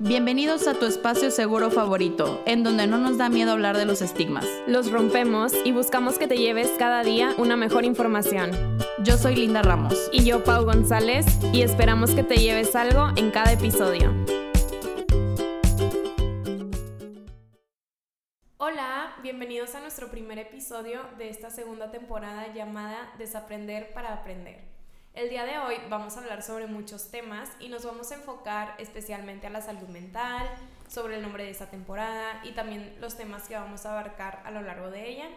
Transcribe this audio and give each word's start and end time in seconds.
Bienvenidos 0.00 0.68
a 0.68 0.74
tu 0.74 0.86
espacio 0.86 1.32
seguro 1.32 1.72
favorito, 1.72 2.40
en 2.46 2.62
donde 2.62 2.86
no 2.86 2.98
nos 2.98 3.18
da 3.18 3.28
miedo 3.28 3.50
hablar 3.50 3.76
de 3.76 3.84
los 3.84 4.00
estigmas. 4.00 4.46
Los 4.68 4.92
rompemos 4.92 5.52
y 5.64 5.72
buscamos 5.72 6.20
que 6.20 6.28
te 6.28 6.38
lleves 6.38 6.70
cada 6.78 7.02
día 7.02 7.34
una 7.36 7.56
mejor 7.56 7.84
información. 7.84 8.52
Yo 9.02 9.18
soy 9.18 9.34
Linda 9.34 9.60
Ramos. 9.60 10.08
Y 10.12 10.24
yo, 10.24 10.44
Pau 10.44 10.64
González, 10.64 11.26
y 11.52 11.62
esperamos 11.62 12.14
que 12.14 12.22
te 12.22 12.36
lleves 12.36 12.76
algo 12.76 13.08
en 13.16 13.32
cada 13.32 13.50
episodio. 13.50 14.14
Hola, 18.58 19.16
bienvenidos 19.24 19.74
a 19.74 19.80
nuestro 19.80 20.12
primer 20.12 20.38
episodio 20.38 21.00
de 21.18 21.28
esta 21.28 21.50
segunda 21.50 21.90
temporada 21.90 22.54
llamada 22.54 23.12
Desaprender 23.18 23.92
para 23.94 24.12
Aprender. 24.12 24.77
El 25.14 25.30
día 25.30 25.44
de 25.44 25.58
hoy 25.58 25.76
vamos 25.88 26.16
a 26.16 26.20
hablar 26.20 26.42
sobre 26.42 26.66
muchos 26.66 27.10
temas 27.10 27.50
y 27.58 27.68
nos 27.68 27.84
vamos 27.84 28.12
a 28.12 28.14
enfocar 28.14 28.74
especialmente 28.78 29.46
a 29.46 29.50
la 29.50 29.60
salud 29.60 29.88
mental, 29.88 30.48
sobre 30.88 31.16
el 31.16 31.22
nombre 31.22 31.44
de 31.44 31.50
esta 31.50 31.70
temporada 31.70 32.40
y 32.44 32.52
también 32.52 32.96
los 33.00 33.16
temas 33.16 33.48
que 33.48 33.54
vamos 33.54 33.84
a 33.84 33.92
abarcar 33.92 34.42
a 34.44 34.50
lo 34.50 34.62
largo 34.62 34.90
de 34.90 35.08
ella. 35.08 35.28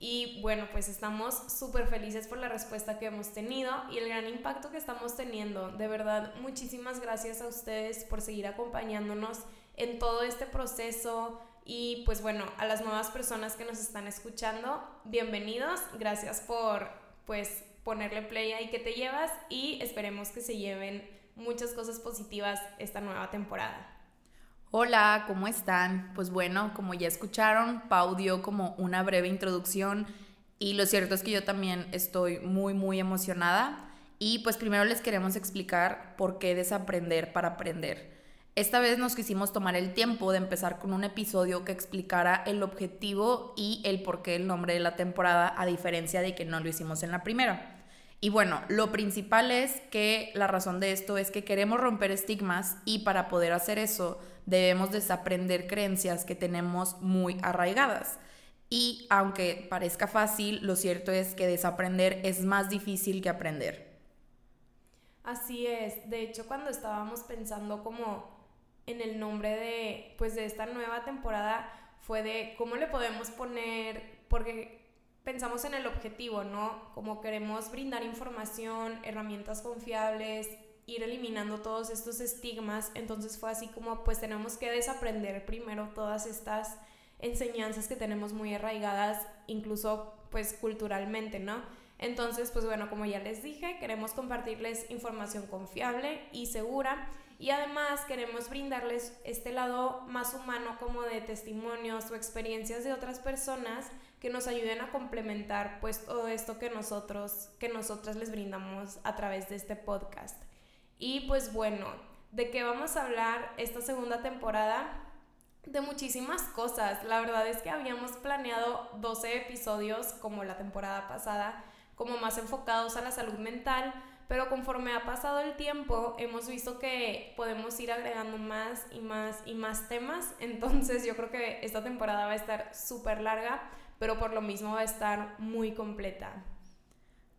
Y 0.00 0.40
bueno, 0.42 0.68
pues 0.70 0.88
estamos 0.88 1.34
súper 1.52 1.86
felices 1.86 2.26
por 2.28 2.38
la 2.38 2.48
respuesta 2.48 2.98
que 2.98 3.06
hemos 3.06 3.32
tenido 3.32 3.72
y 3.90 3.98
el 3.98 4.08
gran 4.08 4.28
impacto 4.28 4.70
que 4.70 4.76
estamos 4.76 5.16
teniendo. 5.16 5.70
De 5.70 5.88
verdad, 5.88 6.34
muchísimas 6.36 7.00
gracias 7.00 7.40
a 7.40 7.46
ustedes 7.46 8.04
por 8.04 8.20
seguir 8.20 8.46
acompañándonos 8.46 9.40
en 9.76 9.98
todo 9.98 10.22
este 10.22 10.46
proceso. 10.46 11.40
Y 11.64 12.02
pues 12.06 12.22
bueno, 12.22 12.44
a 12.58 12.66
las 12.66 12.80
nuevas 12.80 13.10
personas 13.10 13.54
que 13.54 13.64
nos 13.64 13.78
están 13.78 14.06
escuchando, 14.06 14.82
bienvenidos. 15.04 15.80
Gracias 15.98 16.40
por 16.40 16.88
pues 17.26 17.64
ponerle 17.88 18.20
play 18.20 18.52
ahí 18.52 18.68
que 18.68 18.78
te 18.78 18.92
llevas 18.92 19.32
y 19.48 19.78
esperemos 19.80 20.28
que 20.28 20.42
se 20.42 20.58
lleven 20.58 21.08
muchas 21.36 21.72
cosas 21.72 21.98
positivas 21.98 22.60
esta 22.78 23.00
nueva 23.00 23.30
temporada. 23.30 23.96
Hola, 24.70 25.24
¿cómo 25.26 25.48
están? 25.48 26.12
Pues 26.14 26.28
bueno, 26.28 26.72
como 26.74 26.92
ya 26.92 27.08
escucharon, 27.08 27.88
Pau 27.88 28.14
dio 28.14 28.42
como 28.42 28.74
una 28.76 29.02
breve 29.04 29.28
introducción 29.28 30.06
y 30.58 30.74
lo 30.74 30.84
cierto 30.84 31.14
es 31.14 31.22
que 31.22 31.30
yo 31.30 31.44
también 31.44 31.88
estoy 31.92 32.40
muy, 32.40 32.74
muy 32.74 33.00
emocionada 33.00 33.90
y 34.18 34.40
pues 34.40 34.58
primero 34.58 34.84
les 34.84 35.00
queremos 35.00 35.34
explicar 35.34 36.14
por 36.18 36.38
qué 36.38 36.54
desaprender 36.54 37.32
para 37.32 37.48
aprender. 37.48 38.18
Esta 38.54 38.80
vez 38.80 38.98
nos 38.98 39.14
quisimos 39.14 39.54
tomar 39.54 39.76
el 39.76 39.94
tiempo 39.94 40.30
de 40.32 40.36
empezar 40.36 40.78
con 40.78 40.92
un 40.92 41.04
episodio 41.04 41.64
que 41.64 41.72
explicara 41.72 42.42
el 42.44 42.62
objetivo 42.62 43.54
y 43.56 43.80
el 43.86 44.02
por 44.02 44.20
qué 44.20 44.36
el 44.36 44.46
nombre 44.46 44.74
de 44.74 44.80
la 44.80 44.94
temporada, 44.94 45.54
a 45.56 45.64
diferencia 45.64 46.20
de 46.20 46.34
que 46.34 46.44
no 46.44 46.60
lo 46.60 46.68
hicimos 46.68 47.02
en 47.02 47.12
la 47.12 47.22
primera. 47.22 47.77
Y 48.20 48.30
bueno, 48.30 48.62
lo 48.68 48.90
principal 48.90 49.50
es 49.50 49.80
que 49.90 50.32
la 50.34 50.48
razón 50.48 50.80
de 50.80 50.92
esto 50.92 51.18
es 51.18 51.30
que 51.30 51.44
queremos 51.44 51.80
romper 51.80 52.10
estigmas 52.10 52.76
y 52.84 53.00
para 53.00 53.28
poder 53.28 53.52
hacer 53.52 53.78
eso 53.78 54.20
debemos 54.44 54.90
desaprender 54.90 55.68
creencias 55.68 56.24
que 56.24 56.34
tenemos 56.34 57.00
muy 57.00 57.38
arraigadas. 57.42 58.18
Y 58.70 59.06
aunque 59.08 59.66
parezca 59.70 60.08
fácil, 60.08 60.60
lo 60.62 60.74
cierto 60.74 61.12
es 61.12 61.34
que 61.34 61.46
desaprender 61.46 62.20
es 62.24 62.44
más 62.44 62.68
difícil 62.68 63.22
que 63.22 63.28
aprender. 63.28 63.88
Así 65.22 65.66
es. 65.66 66.08
De 66.10 66.22
hecho, 66.22 66.46
cuando 66.46 66.70
estábamos 66.70 67.20
pensando 67.20 67.84
como 67.84 68.36
en 68.86 69.00
el 69.00 69.20
nombre 69.20 69.50
de 69.50 70.14
pues 70.18 70.34
de 70.34 70.46
esta 70.46 70.66
nueva 70.66 71.04
temporada 71.04 71.70
fue 72.00 72.22
de 72.22 72.54
cómo 72.56 72.76
le 72.76 72.86
podemos 72.86 73.30
poner 73.30 74.02
porque 74.28 74.77
pensamos 75.28 75.66
en 75.66 75.74
el 75.74 75.86
objetivo, 75.86 76.42
¿no? 76.42 76.90
Como 76.94 77.20
queremos 77.20 77.70
brindar 77.70 78.02
información, 78.02 78.98
herramientas 79.04 79.60
confiables, 79.60 80.48
ir 80.86 81.02
eliminando 81.02 81.60
todos 81.60 81.90
estos 81.90 82.20
estigmas, 82.20 82.90
entonces 82.94 83.36
fue 83.36 83.50
así 83.50 83.68
como 83.68 84.04
pues 84.04 84.20
tenemos 84.20 84.56
que 84.56 84.70
desaprender 84.70 85.44
primero 85.44 85.90
todas 85.94 86.24
estas 86.24 86.78
enseñanzas 87.18 87.88
que 87.88 87.94
tenemos 87.94 88.32
muy 88.32 88.54
arraigadas, 88.54 89.22
incluso 89.48 90.14
pues 90.30 90.54
culturalmente, 90.54 91.38
¿no? 91.38 91.60
Entonces, 91.98 92.50
pues 92.50 92.64
bueno, 92.64 92.88
como 92.88 93.04
ya 93.04 93.18
les 93.18 93.42
dije, 93.42 93.76
queremos 93.80 94.12
compartirles 94.12 94.90
información 94.90 95.46
confiable 95.48 96.22
y 96.32 96.46
segura 96.46 97.06
y 97.38 97.50
además 97.50 98.00
queremos 98.06 98.48
brindarles 98.48 99.12
este 99.24 99.52
lado 99.52 100.06
más 100.08 100.32
humano 100.32 100.78
como 100.80 101.02
de 101.02 101.20
testimonios 101.20 102.10
o 102.10 102.14
experiencias 102.14 102.82
de 102.82 102.94
otras 102.94 103.18
personas 103.18 103.90
que 104.20 104.30
nos 104.30 104.46
ayuden 104.46 104.80
a 104.80 104.90
complementar 104.90 105.78
pues 105.80 106.04
todo 106.04 106.28
esto 106.28 106.58
que 106.58 106.70
nosotros 106.70 107.50
que 107.58 107.68
nosotras 107.68 108.16
les 108.16 108.30
brindamos 108.30 108.98
a 109.04 109.16
través 109.16 109.48
de 109.48 109.56
este 109.56 109.76
podcast. 109.76 110.40
Y 110.98 111.20
pues 111.28 111.52
bueno, 111.52 111.86
¿de 112.32 112.50
qué 112.50 112.64
vamos 112.64 112.96
a 112.96 113.04
hablar 113.04 113.52
esta 113.56 113.80
segunda 113.80 114.22
temporada? 114.22 115.04
De 115.64 115.80
muchísimas 115.80 116.42
cosas. 116.42 117.04
La 117.04 117.20
verdad 117.20 117.46
es 117.46 117.62
que 117.62 117.70
habíamos 117.70 118.12
planeado 118.12 118.90
12 118.96 119.36
episodios 119.36 120.14
como 120.14 120.44
la 120.44 120.56
temporada 120.56 121.06
pasada, 121.08 121.64
como 121.94 122.16
más 122.18 122.38
enfocados 122.38 122.96
a 122.96 123.02
la 123.02 123.12
salud 123.12 123.38
mental, 123.38 123.94
pero 124.28 124.50
conforme 124.50 124.94
ha 124.94 125.04
pasado 125.04 125.40
el 125.40 125.56
tiempo 125.56 126.14
hemos 126.18 126.46
visto 126.48 126.78
que 126.78 127.32
podemos 127.36 127.80
ir 127.80 127.90
agregando 127.90 128.36
más 128.36 128.86
y 128.92 129.00
más 129.00 129.42
y 129.46 129.54
más 129.54 129.88
temas, 129.88 130.34
entonces 130.40 131.04
yo 131.04 131.16
creo 131.16 131.30
que 131.30 131.64
esta 131.64 131.82
temporada 131.82 132.26
va 132.26 132.32
a 132.32 132.36
estar 132.36 132.74
súper 132.74 133.20
larga, 133.22 133.62
pero 133.98 134.18
por 134.18 134.32
lo 134.32 134.40
mismo 134.40 134.74
va 134.74 134.80
a 134.80 134.84
estar 134.84 135.34
muy 135.38 135.72
completa. 135.72 136.44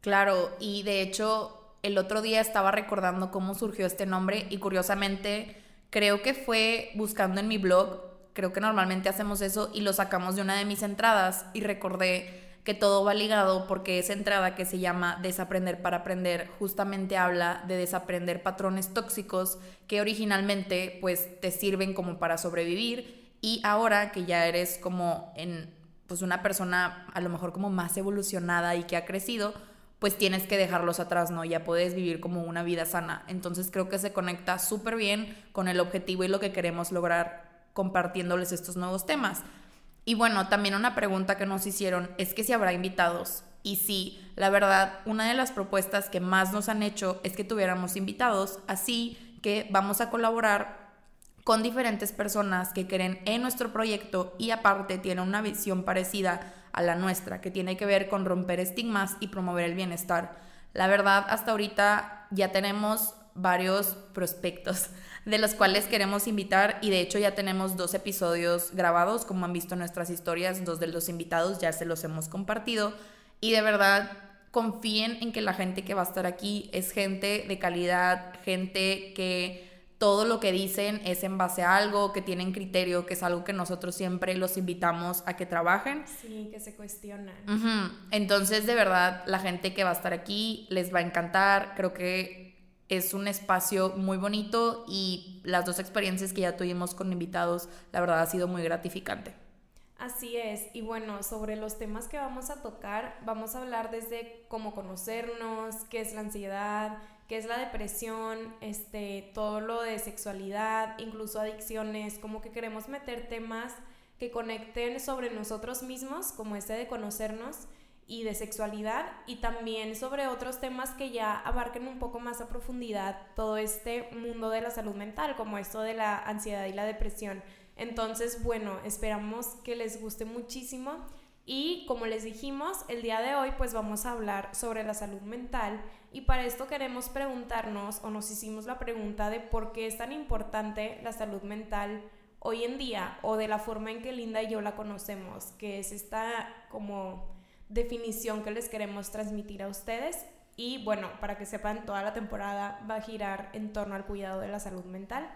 Claro, 0.02 0.52
y 0.60 0.84
de 0.84 1.02
hecho 1.02 1.56
el 1.84 1.98
otro 1.98 2.22
día 2.22 2.42
estaba 2.42 2.72
recordando 2.72 3.32
cómo 3.32 3.56
surgió 3.56 3.86
este 3.86 4.06
nombre 4.06 4.48
y 4.50 4.58
curiosamente 4.58 5.56
creo 5.90 6.22
que 6.22 6.34
fue 6.34 6.92
buscando 6.96 7.40
en 7.40 7.48
mi 7.48 7.58
blog, 7.58 8.02
creo 8.34 8.54
que 8.54 8.62
normalmente 8.62 9.10
hacemos 9.10 9.42
eso 9.42 9.72
y 9.74 9.82
lo 9.82 9.94
sacamos 9.94 10.36
de 10.36 10.42
una 10.42 10.58
de 10.58 10.66
mis 10.66 10.84
entradas 10.84 11.46
y 11.54 11.62
recordé 11.62 12.48
que 12.64 12.74
todo 12.74 13.04
va 13.04 13.14
ligado 13.14 13.66
porque 13.68 14.00
esa 14.00 14.14
entrada 14.14 14.56
que 14.56 14.66
se 14.66 14.80
llama 14.80 15.18
Desaprender 15.22 15.82
para 15.82 15.98
Aprender 15.98 16.50
justamente 16.60 17.18
habla 17.18 17.64
de 17.68 17.78
desaprender 17.78 18.44
patrones 18.44 18.94
tóxicos 18.94 19.58
que 19.88 20.02
originalmente 20.02 20.98
pues 21.02 21.40
te 21.40 21.52
sirven 21.52 21.94
como 21.94 22.20
para 22.20 22.38
sobrevivir 22.38 23.32
y 23.42 23.62
ahora 23.64 24.12
que 24.12 24.26
ya 24.26 24.46
eres 24.46 24.78
como 24.78 25.34
en 25.36 25.74
pues 26.10 26.22
una 26.22 26.44
persona 26.44 27.06
a 27.14 27.22
lo 27.22 27.30
mejor 27.30 27.54
como 27.54 27.70
más 27.70 27.96
evolucionada 27.96 28.76
y 28.76 28.84
que 28.84 28.98
ha 28.98 29.06
crecido, 29.06 29.54
pues 30.00 30.18
tienes 30.18 30.48
que 30.48 30.58
dejarlos 30.58 31.00
atrás, 31.00 31.30
¿no? 31.30 31.46
Ya 31.46 31.64
puedes 31.64 31.94
vivir 31.94 32.20
como 32.20 32.44
una 32.44 32.64
vida 32.64 32.86
sana. 32.86 33.24
Entonces 33.28 33.70
creo 33.72 33.88
que 33.88 34.00
se 34.00 34.12
conecta 34.12 34.60
súper 34.60 34.96
bien 34.96 35.38
con 35.52 35.68
el 35.68 35.80
objetivo 35.80 36.24
y 36.24 36.28
lo 36.28 36.40
que 36.40 36.52
queremos 36.52 36.92
lograr 36.92 37.48
compartiéndoles 37.74 38.52
estos 38.52 38.76
nuevos 38.76 39.06
temas. 39.06 39.44
Y 40.06 40.16
bueno, 40.16 40.48
también 40.48 40.76
una 40.76 40.96
pregunta 40.96 41.38
que 41.38 41.46
nos 41.46 41.68
hicieron 41.68 42.10
es 42.18 42.34
que 42.34 42.44
si 42.44 42.54
habrá 42.54 42.74
invitados. 42.74 43.44
Y 43.62 43.76
sí, 43.76 44.20
la 44.36 44.50
verdad, 44.50 45.00
una 45.06 45.28
de 45.28 45.36
las 45.36 45.52
propuestas 45.52 46.10
que 46.10 46.20
más 46.20 46.54
nos 46.54 46.70
han 46.70 46.82
hecho 46.82 47.20
es 47.24 47.36
que 47.36 47.44
tuviéramos 47.44 47.96
invitados, 47.96 48.60
así 48.68 49.38
que 49.44 49.68
vamos 49.70 50.02
a 50.02 50.10
colaborar 50.10 50.89
con 51.50 51.64
diferentes 51.64 52.12
personas 52.12 52.74
que 52.74 52.86
creen 52.86 53.22
en 53.26 53.42
nuestro 53.42 53.74
proyecto 53.74 54.36
y 54.38 54.52
aparte 54.52 55.00
tienen 55.00 55.28
una 55.28 55.42
visión 55.42 55.82
parecida 55.82 56.54
a 56.74 56.84
la 56.84 56.94
nuestra, 56.94 57.42
que 57.42 57.50
tiene 57.50 57.76
que 57.76 57.88
ver 57.88 58.08
con 58.08 58.24
romper 58.24 58.60
estigmas 58.60 59.18
y 59.20 59.30
promover 59.30 59.66
el 59.66 59.74
bienestar. 59.74 60.36
La 60.76 60.86
verdad, 60.86 61.26
hasta 61.28 61.50
ahorita 61.50 62.28
ya 62.30 62.52
tenemos 62.52 63.16
varios 63.34 63.98
prospectos 64.14 64.90
de 65.26 65.40
los 65.40 65.56
cuales 65.56 65.88
queremos 65.88 66.28
invitar 66.28 66.78
y 66.84 66.92
de 66.92 67.02
hecho 67.02 67.18
ya 67.18 67.34
tenemos 67.34 67.76
dos 67.76 67.96
episodios 67.96 68.70
grabados, 68.76 69.26
como 69.26 69.46
han 69.46 69.54
visto 69.54 69.74
en 69.74 69.80
nuestras 69.80 70.12
historias, 70.12 70.64
dos 70.64 70.80
de 70.80 70.86
los 70.86 71.10
invitados 71.10 71.58
ya 71.58 71.72
se 71.72 71.86
los 71.86 72.04
hemos 72.04 72.30
compartido 72.30 72.94
y 73.42 73.54
de 73.54 73.64
verdad 73.64 74.12
confíen 74.52 75.18
en 75.22 75.32
que 75.32 75.42
la 75.42 75.56
gente 75.56 75.84
que 75.84 75.96
va 75.96 76.02
a 76.02 76.06
estar 76.06 76.28
aquí 76.28 76.70
es 76.74 76.92
gente 76.92 77.46
de 77.48 77.58
calidad, 77.58 78.36
gente 78.46 79.16
que 79.16 79.69
todo 80.00 80.26
lo 80.26 80.40
que 80.40 80.52
dicen 80.54 81.02
es 81.04 81.24
en 81.24 81.38
base 81.38 81.62
a 81.62 81.76
algo, 81.76 82.14
que 82.14 82.22
tienen 82.22 82.54
criterio, 82.54 83.06
que 83.06 83.14
es 83.14 83.22
algo 83.22 83.44
que 83.44 83.54
nosotros 83.54 83.94
siempre 83.94 84.34
los 84.36 84.58
invitamos 84.58 85.24
a 85.26 85.36
que 85.36 85.46
trabajen. 85.46 86.06
Sí, 86.22 86.50
que 86.52 86.60
se 86.60 86.74
cuestionan. 86.76 87.36
Entonces, 88.10 88.66
de 88.66 88.76
verdad, 88.76 89.24
la 89.28 89.40
gente 89.40 89.74
que 89.74 89.84
va 89.84 89.92
a 89.92 89.94
estar 89.94 90.14
aquí 90.14 90.68
les 90.70 90.94
va 90.94 91.00
a 91.00 91.02
encantar. 91.02 91.74
Creo 91.76 91.94
que 91.94 92.58
es 92.88 93.14
un 93.14 93.28
espacio 93.28 93.90
muy 93.98 94.18
bonito 94.18 94.86
y 94.88 95.42
las 95.44 95.66
dos 95.66 95.80
experiencias 95.80 96.32
que 96.32 96.42
ya 96.42 96.56
tuvimos 96.56 96.96
con 96.96 97.12
invitados, 97.12 97.68
la 97.92 98.00
verdad 98.00 98.22
ha 98.22 98.26
sido 98.26 98.48
muy 98.48 98.64
gratificante. 98.64 99.36
Así 99.98 100.38
es, 100.38 100.68
y 100.74 100.80
bueno, 100.80 101.24
sobre 101.24 101.58
los 101.58 101.78
temas 101.78 102.08
que 102.08 102.18
vamos 102.18 102.50
a 102.50 102.62
tocar, 102.62 103.20
vamos 103.26 103.54
a 103.54 103.62
hablar 103.62 103.92
desde 103.92 104.46
cómo 104.48 104.74
conocernos, 104.74 105.76
qué 105.90 106.00
es 106.00 106.14
la 106.14 106.22
ansiedad, 106.22 107.00
qué 107.30 107.38
es 107.38 107.46
la 107.46 107.60
depresión, 107.60 108.54
este, 108.60 109.32
todo 109.34 109.62
lo 109.62 109.82
de 109.84 110.00
sexualidad, 110.00 110.98
incluso 110.98 111.40
adicciones, 111.40 112.18
como 112.18 112.42
que 112.42 112.52
queremos 112.52 112.90
meter 112.90 113.30
temas 113.30 113.74
que 114.18 114.32
conecten 114.32 115.00
sobre 115.00 115.30
nosotros 115.30 115.84
mismos, 115.84 116.34
como 116.34 116.58
este 116.58 116.74
de 116.74 116.88
conocernos, 116.88 117.68
y 118.10 118.24
de 118.24 118.34
sexualidad 118.34 119.06
y 119.28 119.36
también 119.36 119.96
sobre 119.96 120.26
otros 120.26 120.60
temas 120.60 120.90
que 120.90 121.12
ya 121.12 121.40
abarquen 121.40 121.88
un 121.88 122.00
poco 122.00 122.20
más 122.20 122.42
a 122.42 122.50
profundidad 122.50 123.22
todo 123.36 123.56
este 123.58 124.10
mundo 124.14 124.50
de 124.50 124.62
la 124.62 124.72
salud 124.72 124.96
mental, 124.96 125.36
como 125.36 125.60
esto 125.60 125.82
de 125.82 125.94
la 125.94 126.18
ansiedad 126.18 126.66
y 126.66 126.74
la 126.74 126.86
depresión. 126.86 127.44
Entonces, 127.76 128.44
bueno, 128.44 128.80
esperamos 128.84 129.46
que 129.64 129.76
les 129.76 130.02
guste 130.02 130.26
muchísimo 130.26 131.06
y 131.46 131.86
como 131.88 132.08
les 132.08 132.24
dijimos, 132.24 132.80
el 132.88 133.04
día 133.04 133.22
de 133.22 133.36
hoy 133.36 133.52
pues 133.58 133.76
vamos 133.76 134.08
a 134.08 134.14
hablar 134.14 134.56
sobre 134.56 134.84
la 134.84 134.96
salud 134.96 135.22
mental 135.22 135.80
y 136.12 136.22
para 136.22 136.44
esto 136.44 136.68
queremos 136.68 137.10
preguntarnos 137.10 138.02
o 138.04 138.10
nos 138.10 138.32
hicimos 138.32 138.66
la 138.66 138.80
pregunta 138.80 139.30
de 139.30 139.40
por 139.40 139.72
qué 139.72 139.86
es 139.86 139.98
tan 139.98 140.12
importante 140.12 141.00
la 141.04 141.14
salud 141.14 141.42
mental 141.44 142.04
hoy 142.40 142.64
en 142.64 142.78
día 142.78 143.20
o 143.22 143.36
de 143.36 143.48
la 143.48 143.60
forma 143.60 143.92
en 143.92 144.02
que 144.02 144.12
Linda 144.12 144.42
y 144.42 144.50
yo 144.50 144.62
la 144.62 144.76
conocemos, 144.76 145.54
que 145.58 145.80
es 145.80 145.92
esta 145.92 146.66
como 146.70 147.28
definición 147.68 148.44
que 148.44 148.52
les 148.52 148.70
queremos 148.70 149.12
transmitir 149.12 149.62
a 149.62 149.68
ustedes. 149.68 150.26
Y 150.56 150.84
bueno, 150.84 151.10
para 151.22 151.38
que 151.38 151.46
sepan, 151.46 151.86
toda 151.86 152.04
la 152.04 152.14
temporada 152.14 152.86
va 152.90 152.96
a 152.96 153.02
girar 153.02 153.50
en 153.54 153.72
torno 153.72 153.96
al 153.96 154.06
cuidado 154.06 154.42
de 154.42 154.50
la 154.50 154.60
salud 154.60 154.84
mental. 154.86 155.30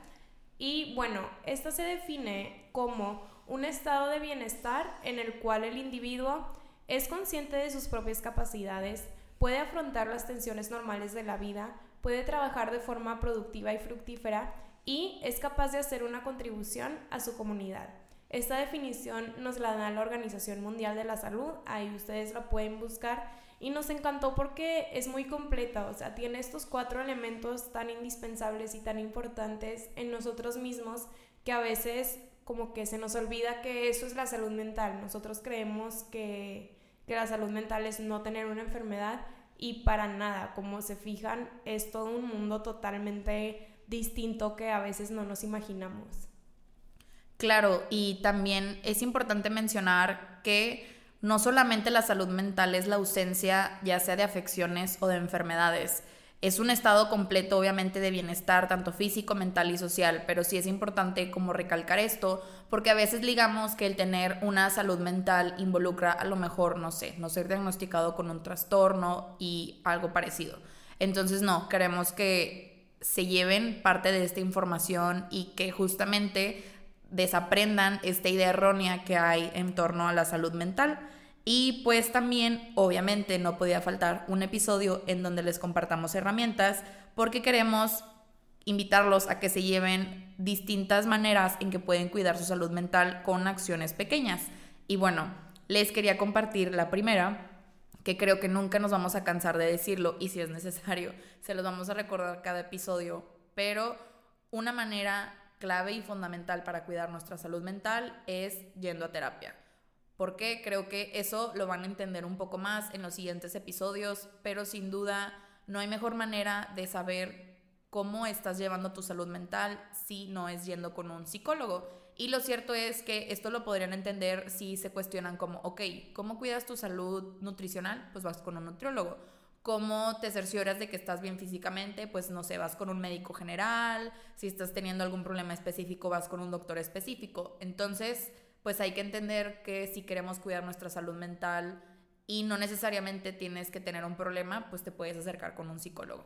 Y 0.58 0.94
bueno, 0.96 1.22
esta 1.46 1.72
se 1.72 1.84
define 1.84 2.68
como 2.72 3.22
un 3.48 3.64
estado 3.66 4.08
de 4.08 4.20
bienestar 4.20 4.98
en 5.04 5.20
el 5.20 5.40
cual 5.40 5.64
el 5.64 5.78
individuo 5.78 6.48
es 6.88 7.08
consciente 7.08 7.56
de 7.56 7.70
sus 7.70 7.88
propias 7.88 8.22
capacidades, 8.22 9.08
puede 9.40 9.58
afrontar 9.58 10.08
las 10.08 10.28
tensiones 10.28 10.72
normales 10.72 11.14
de 11.14 11.24
la 11.24 11.38
vida, 11.38 11.76
puede 12.02 12.24
trabajar 12.24 12.72
de 12.72 12.80
forma 12.80 13.20
productiva 13.20 13.74
y 13.74 13.80
fructífera 13.80 14.54
y 14.86 15.20
es 15.24 15.40
capaz 15.40 15.72
de 15.72 15.78
hacer 15.78 16.04
una 16.04 16.24
contribución 16.24 17.00
a 17.10 17.20
su 17.20 17.38
comunidad. 17.38 17.90
Esta 18.30 18.58
definición 18.58 19.34
nos 19.38 19.60
la 19.60 19.76
da 19.76 19.92
la 19.92 20.02
Organización 20.02 20.62
Mundial 20.62 20.96
de 20.96 21.04
la 21.04 21.18
Salud, 21.18 21.52
ahí 21.66 21.94
ustedes 21.96 22.34
la 22.34 22.50
pueden 22.50 22.80
buscar 22.80 23.32
y 23.60 23.70
nos 23.70 23.90
encantó 23.90 24.36
porque 24.36 24.88
es 24.92 25.08
muy 25.08 25.26
completa, 25.26 25.86
o 25.86 25.94
sea, 25.94 26.16
tiene 26.16 26.40
estos 26.40 26.66
cuatro 26.66 27.00
elementos 27.00 27.72
tan 27.72 27.90
indispensables 27.90 28.76
y 28.76 28.80
tan 28.82 29.00
importantes 29.00 29.90
en 29.96 30.12
nosotros 30.12 30.58
mismos 30.58 31.08
que 31.46 31.52
a 31.52 31.60
veces 31.60 32.20
como 32.44 32.74
que 32.74 32.86
se 32.86 32.98
nos 32.98 33.16
olvida 33.16 33.62
que 33.62 33.90
eso 33.90 34.06
es 34.06 34.16
la 34.16 34.26
salud 34.26 34.52
mental. 34.52 35.00
Nosotros 35.02 35.40
creemos 35.42 36.04
que, 36.04 36.76
que 37.08 37.16
la 37.16 37.28
salud 37.28 37.50
mental 37.50 37.86
es 37.86 38.00
no 38.00 38.22
tener 38.22 38.46
una 38.46 38.62
enfermedad 38.62 39.22
y 39.58 39.84
para 39.84 40.08
nada, 40.08 40.54
como 40.56 40.82
se 40.82 40.96
fijan, 40.96 41.50
es 41.66 41.92
todo 41.92 42.06
un 42.06 42.28
mundo 42.28 42.62
totalmente 42.62 43.68
distinto 43.88 44.56
que 44.56 44.72
a 44.72 44.80
veces 44.80 45.12
no 45.12 45.24
nos 45.24 45.44
imaginamos. 45.44 46.08
Claro, 47.38 47.84
y 47.90 48.20
también 48.22 48.80
es 48.84 49.02
importante 49.02 49.50
mencionar 49.50 50.42
que 50.44 50.88
no 51.22 51.40
solamente 51.40 51.92
la 51.92 52.02
salud 52.02 52.28
mental 52.28 52.76
es 52.76 52.88
la 52.88 52.96
ausencia 52.96 53.80
ya 53.84 54.00
sea 54.00 54.16
de 54.16 54.24
afecciones 54.24 54.98
o 55.00 55.08
de 55.08 55.16
enfermedades, 55.16 56.04
es 56.44 56.60
un 56.60 56.70
estado 56.70 57.08
completo 57.08 57.58
obviamente 57.58 58.02
de 58.02 58.12
bienestar, 58.12 58.68
tanto 58.68 58.92
físico, 58.92 59.34
mental 59.34 59.72
y 59.72 59.78
social, 59.78 60.26
pero 60.28 60.44
sí 60.44 60.58
es 60.58 60.68
importante 60.68 61.32
como 61.32 61.54
recalcar 61.54 62.00
esto, 62.00 62.46
porque 62.70 62.90
a 62.90 62.96
veces 62.96 63.22
digamos 63.22 63.76
que 63.76 63.86
el 63.86 63.96
tener 63.96 64.40
una 64.42 64.70
salud 64.70 65.00
mental 65.00 65.56
involucra 65.58 66.12
a 66.12 66.26
lo 66.26 66.36
mejor, 66.36 66.80
no 66.80 66.92
sé, 66.92 67.16
no 67.18 67.30
ser 67.30 67.48
diagnosticado 67.48 68.14
con 68.14 68.30
un 68.30 68.44
trastorno 68.44 69.38
y 69.40 69.80
algo 69.86 70.12
parecido. 70.12 70.60
Entonces 71.00 71.42
no, 71.42 71.70
queremos 71.70 72.12
que 72.12 72.92
se 73.00 73.26
lleven 73.26 73.82
parte 73.82 74.12
de 74.12 74.26
esta 74.26 74.42
información 74.42 75.28
y 75.32 75.54
que 75.56 75.72
justamente 75.72 76.62
desaprendan 77.10 78.02
esta 78.04 78.28
idea 78.28 78.50
errónea 78.50 79.06
que 79.06 79.16
hay 79.16 79.50
en 79.54 79.76
torno 79.76 80.10
a 80.10 80.14
la 80.14 80.26
salud 80.26 80.52
mental. 80.52 81.00
Y 81.46 81.82
pues 81.84 82.12
también, 82.12 82.72
obviamente, 82.76 83.38
no 83.38 83.58
podía 83.58 83.82
faltar 83.82 84.26
un 84.28 84.44
episodio 84.44 85.04
en 85.08 85.24
donde 85.24 85.44
les 85.44 85.60
compartamos 85.60 86.16
herramientas 86.16 86.84
porque 87.16 87.42
queremos 87.42 88.06
invitarlos 88.66 89.30
a 89.30 89.40
que 89.40 89.50
se 89.50 89.62
lleven 89.62 90.34
distintas 90.38 91.06
maneras 91.06 91.58
en 91.60 91.70
que 91.70 91.80
pueden 91.80 92.10
cuidar 92.10 92.38
su 92.38 92.46
salud 92.46 92.72
mental 92.72 93.22
con 93.24 93.48
acciones 93.48 93.94
pequeñas. 93.94 94.48
Y 94.88 94.96
bueno, 94.96 95.34
les 95.68 95.92
quería 95.92 96.18
compartir 96.18 96.74
la 96.74 96.90
primera, 96.90 97.50
que 98.04 98.18
creo 98.18 98.40
que 98.40 98.48
nunca 98.48 98.80
nos 98.80 98.92
vamos 98.92 99.16
a 99.16 99.24
cansar 99.24 99.58
de 99.58 99.66
decirlo 99.66 100.16
y 100.20 100.30
si 100.30 100.42
es 100.42 100.50
necesario, 100.50 101.14
se 101.42 101.56
los 101.56 101.64
vamos 101.64 101.90
a 101.90 101.94
recordar 101.94 102.42
cada 102.42 102.62
episodio, 102.62 103.26
pero 103.56 103.98
una 104.52 104.72
manera 104.72 105.34
clave 105.60 105.94
y 105.94 106.02
fundamental 106.02 106.64
para 106.64 106.84
cuidar 106.84 107.10
nuestra 107.10 107.38
salud 107.38 107.62
mental 107.62 108.22
es 108.28 108.58
yendo 108.76 109.06
a 109.06 109.12
terapia. 109.12 109.56
Porque 110.18 110.62
creo 110.64 110.90
que 110.90 111.12
eso 111.16 111.52
lo 111.56 111.68
van 111.68 111.84
a 111.84 111.88
entender 111.88 112.26
un 112.26 112.38
poco 112.38 112.58
más 112.58 112.94
en 112.94 113.02
los 113.02 113.16
siguientes 113.16 113.56
episodios, 113.56 114.30
pero 114.44 114.66
sin 114.66 114.92
duda 114.92 115.34
no 115.68 115.80
hay 115.80 115.88
mejor 115.88 116.16
manera 116.16 116.72
de 116.76 116.88
saber 116.88 117.58
cómo 117.90 118.26
estás 118.26 118.58
llevando 118.58 118.94
tu 118.94 119.02
salud 119.02 119.28
mental 119.28 119.84
si 119.92 120.28
no 120.28 120.50
es 120.50 120.66
yendo 120.66 120.94
con 120.94 121.12
un 121.12 121.26
psicólogo. 121.26 122.12
Y 122.16 122.28
lo 122.28 122.40
cierto 122.40 122.76
es 122.76 123.02
que 123.02 123.32
esto 123.32 123.50
lo 123.50 123.64
podrían 123.64 123.94
entender 123.94 124.50
si 124.50 124.78
se 124.78 124.92
cuestionan 124.92 125.38
como, 125.38 125.60
ok, 125.60 125.82
¿cómo 126.14 126.38
cuidas 126.38 126.66
tu 126.66 126.78
salud 126.78 127.42
nutricional? 127.42 128.10
Pues 128.14 128.24
vas 128.24 128.42
con 128.42 128.58
un 128.58 128.66
nutriólogo 128.66 129.18
cómo 129.64 130.18
te 130.20 130.30
cercioras 130.30 130.78
de 130.78 130.90
que 130.90 130.98
estás 130.98 131.22
bien 131.22 131.40
físicamente, 131.40 132.06
pues 132.06 132.30
no 132.30 132.44
sé, 132.44 132.58
vas 132.58 132.76
con 132.76 132.90
un 132.90 133.00
médico 133.00 133.34
general, 133.34 134.12
si 134.36 134.48
estás 134.48 134.74
teniendo 134.74 135.06
algún 135.06 135.24
problema 135.24 135.54
específico, 135.54 136.10
vas 136.10 136.28
con 136.28 136.42
un 136.42 136.52
doctor 136.52 136.78
específico. 136.78 137.58
Entonces, 137.62 138.34
pues 138.64 138.82
hay 138.82 138.94
que 138.94 139.02
entender 139.02 139.62
que 139.64 139.88
si 139.88 140.04
queremos 140.04 140.40
cuidar 140.40 140.64
nuestra 140.64 140.90
salud 140.90 141.16
mental 141.16 141.84
y 142.26 142.44
no 142.44 142.58
necesariamente 142.58 143.34
tienes 143.34 143.70
que 143.70 143.80
tener 143.80 144.06
un 144.06 144.16
problema, 144.16 144.70
pues 144.70 144.84
te 144.84 144.92
puedes 144.92 145.18
acercar 145.18 145.54
con 145.54 145.70
un 145.70 145.80
psicólogo. 145.80 146.26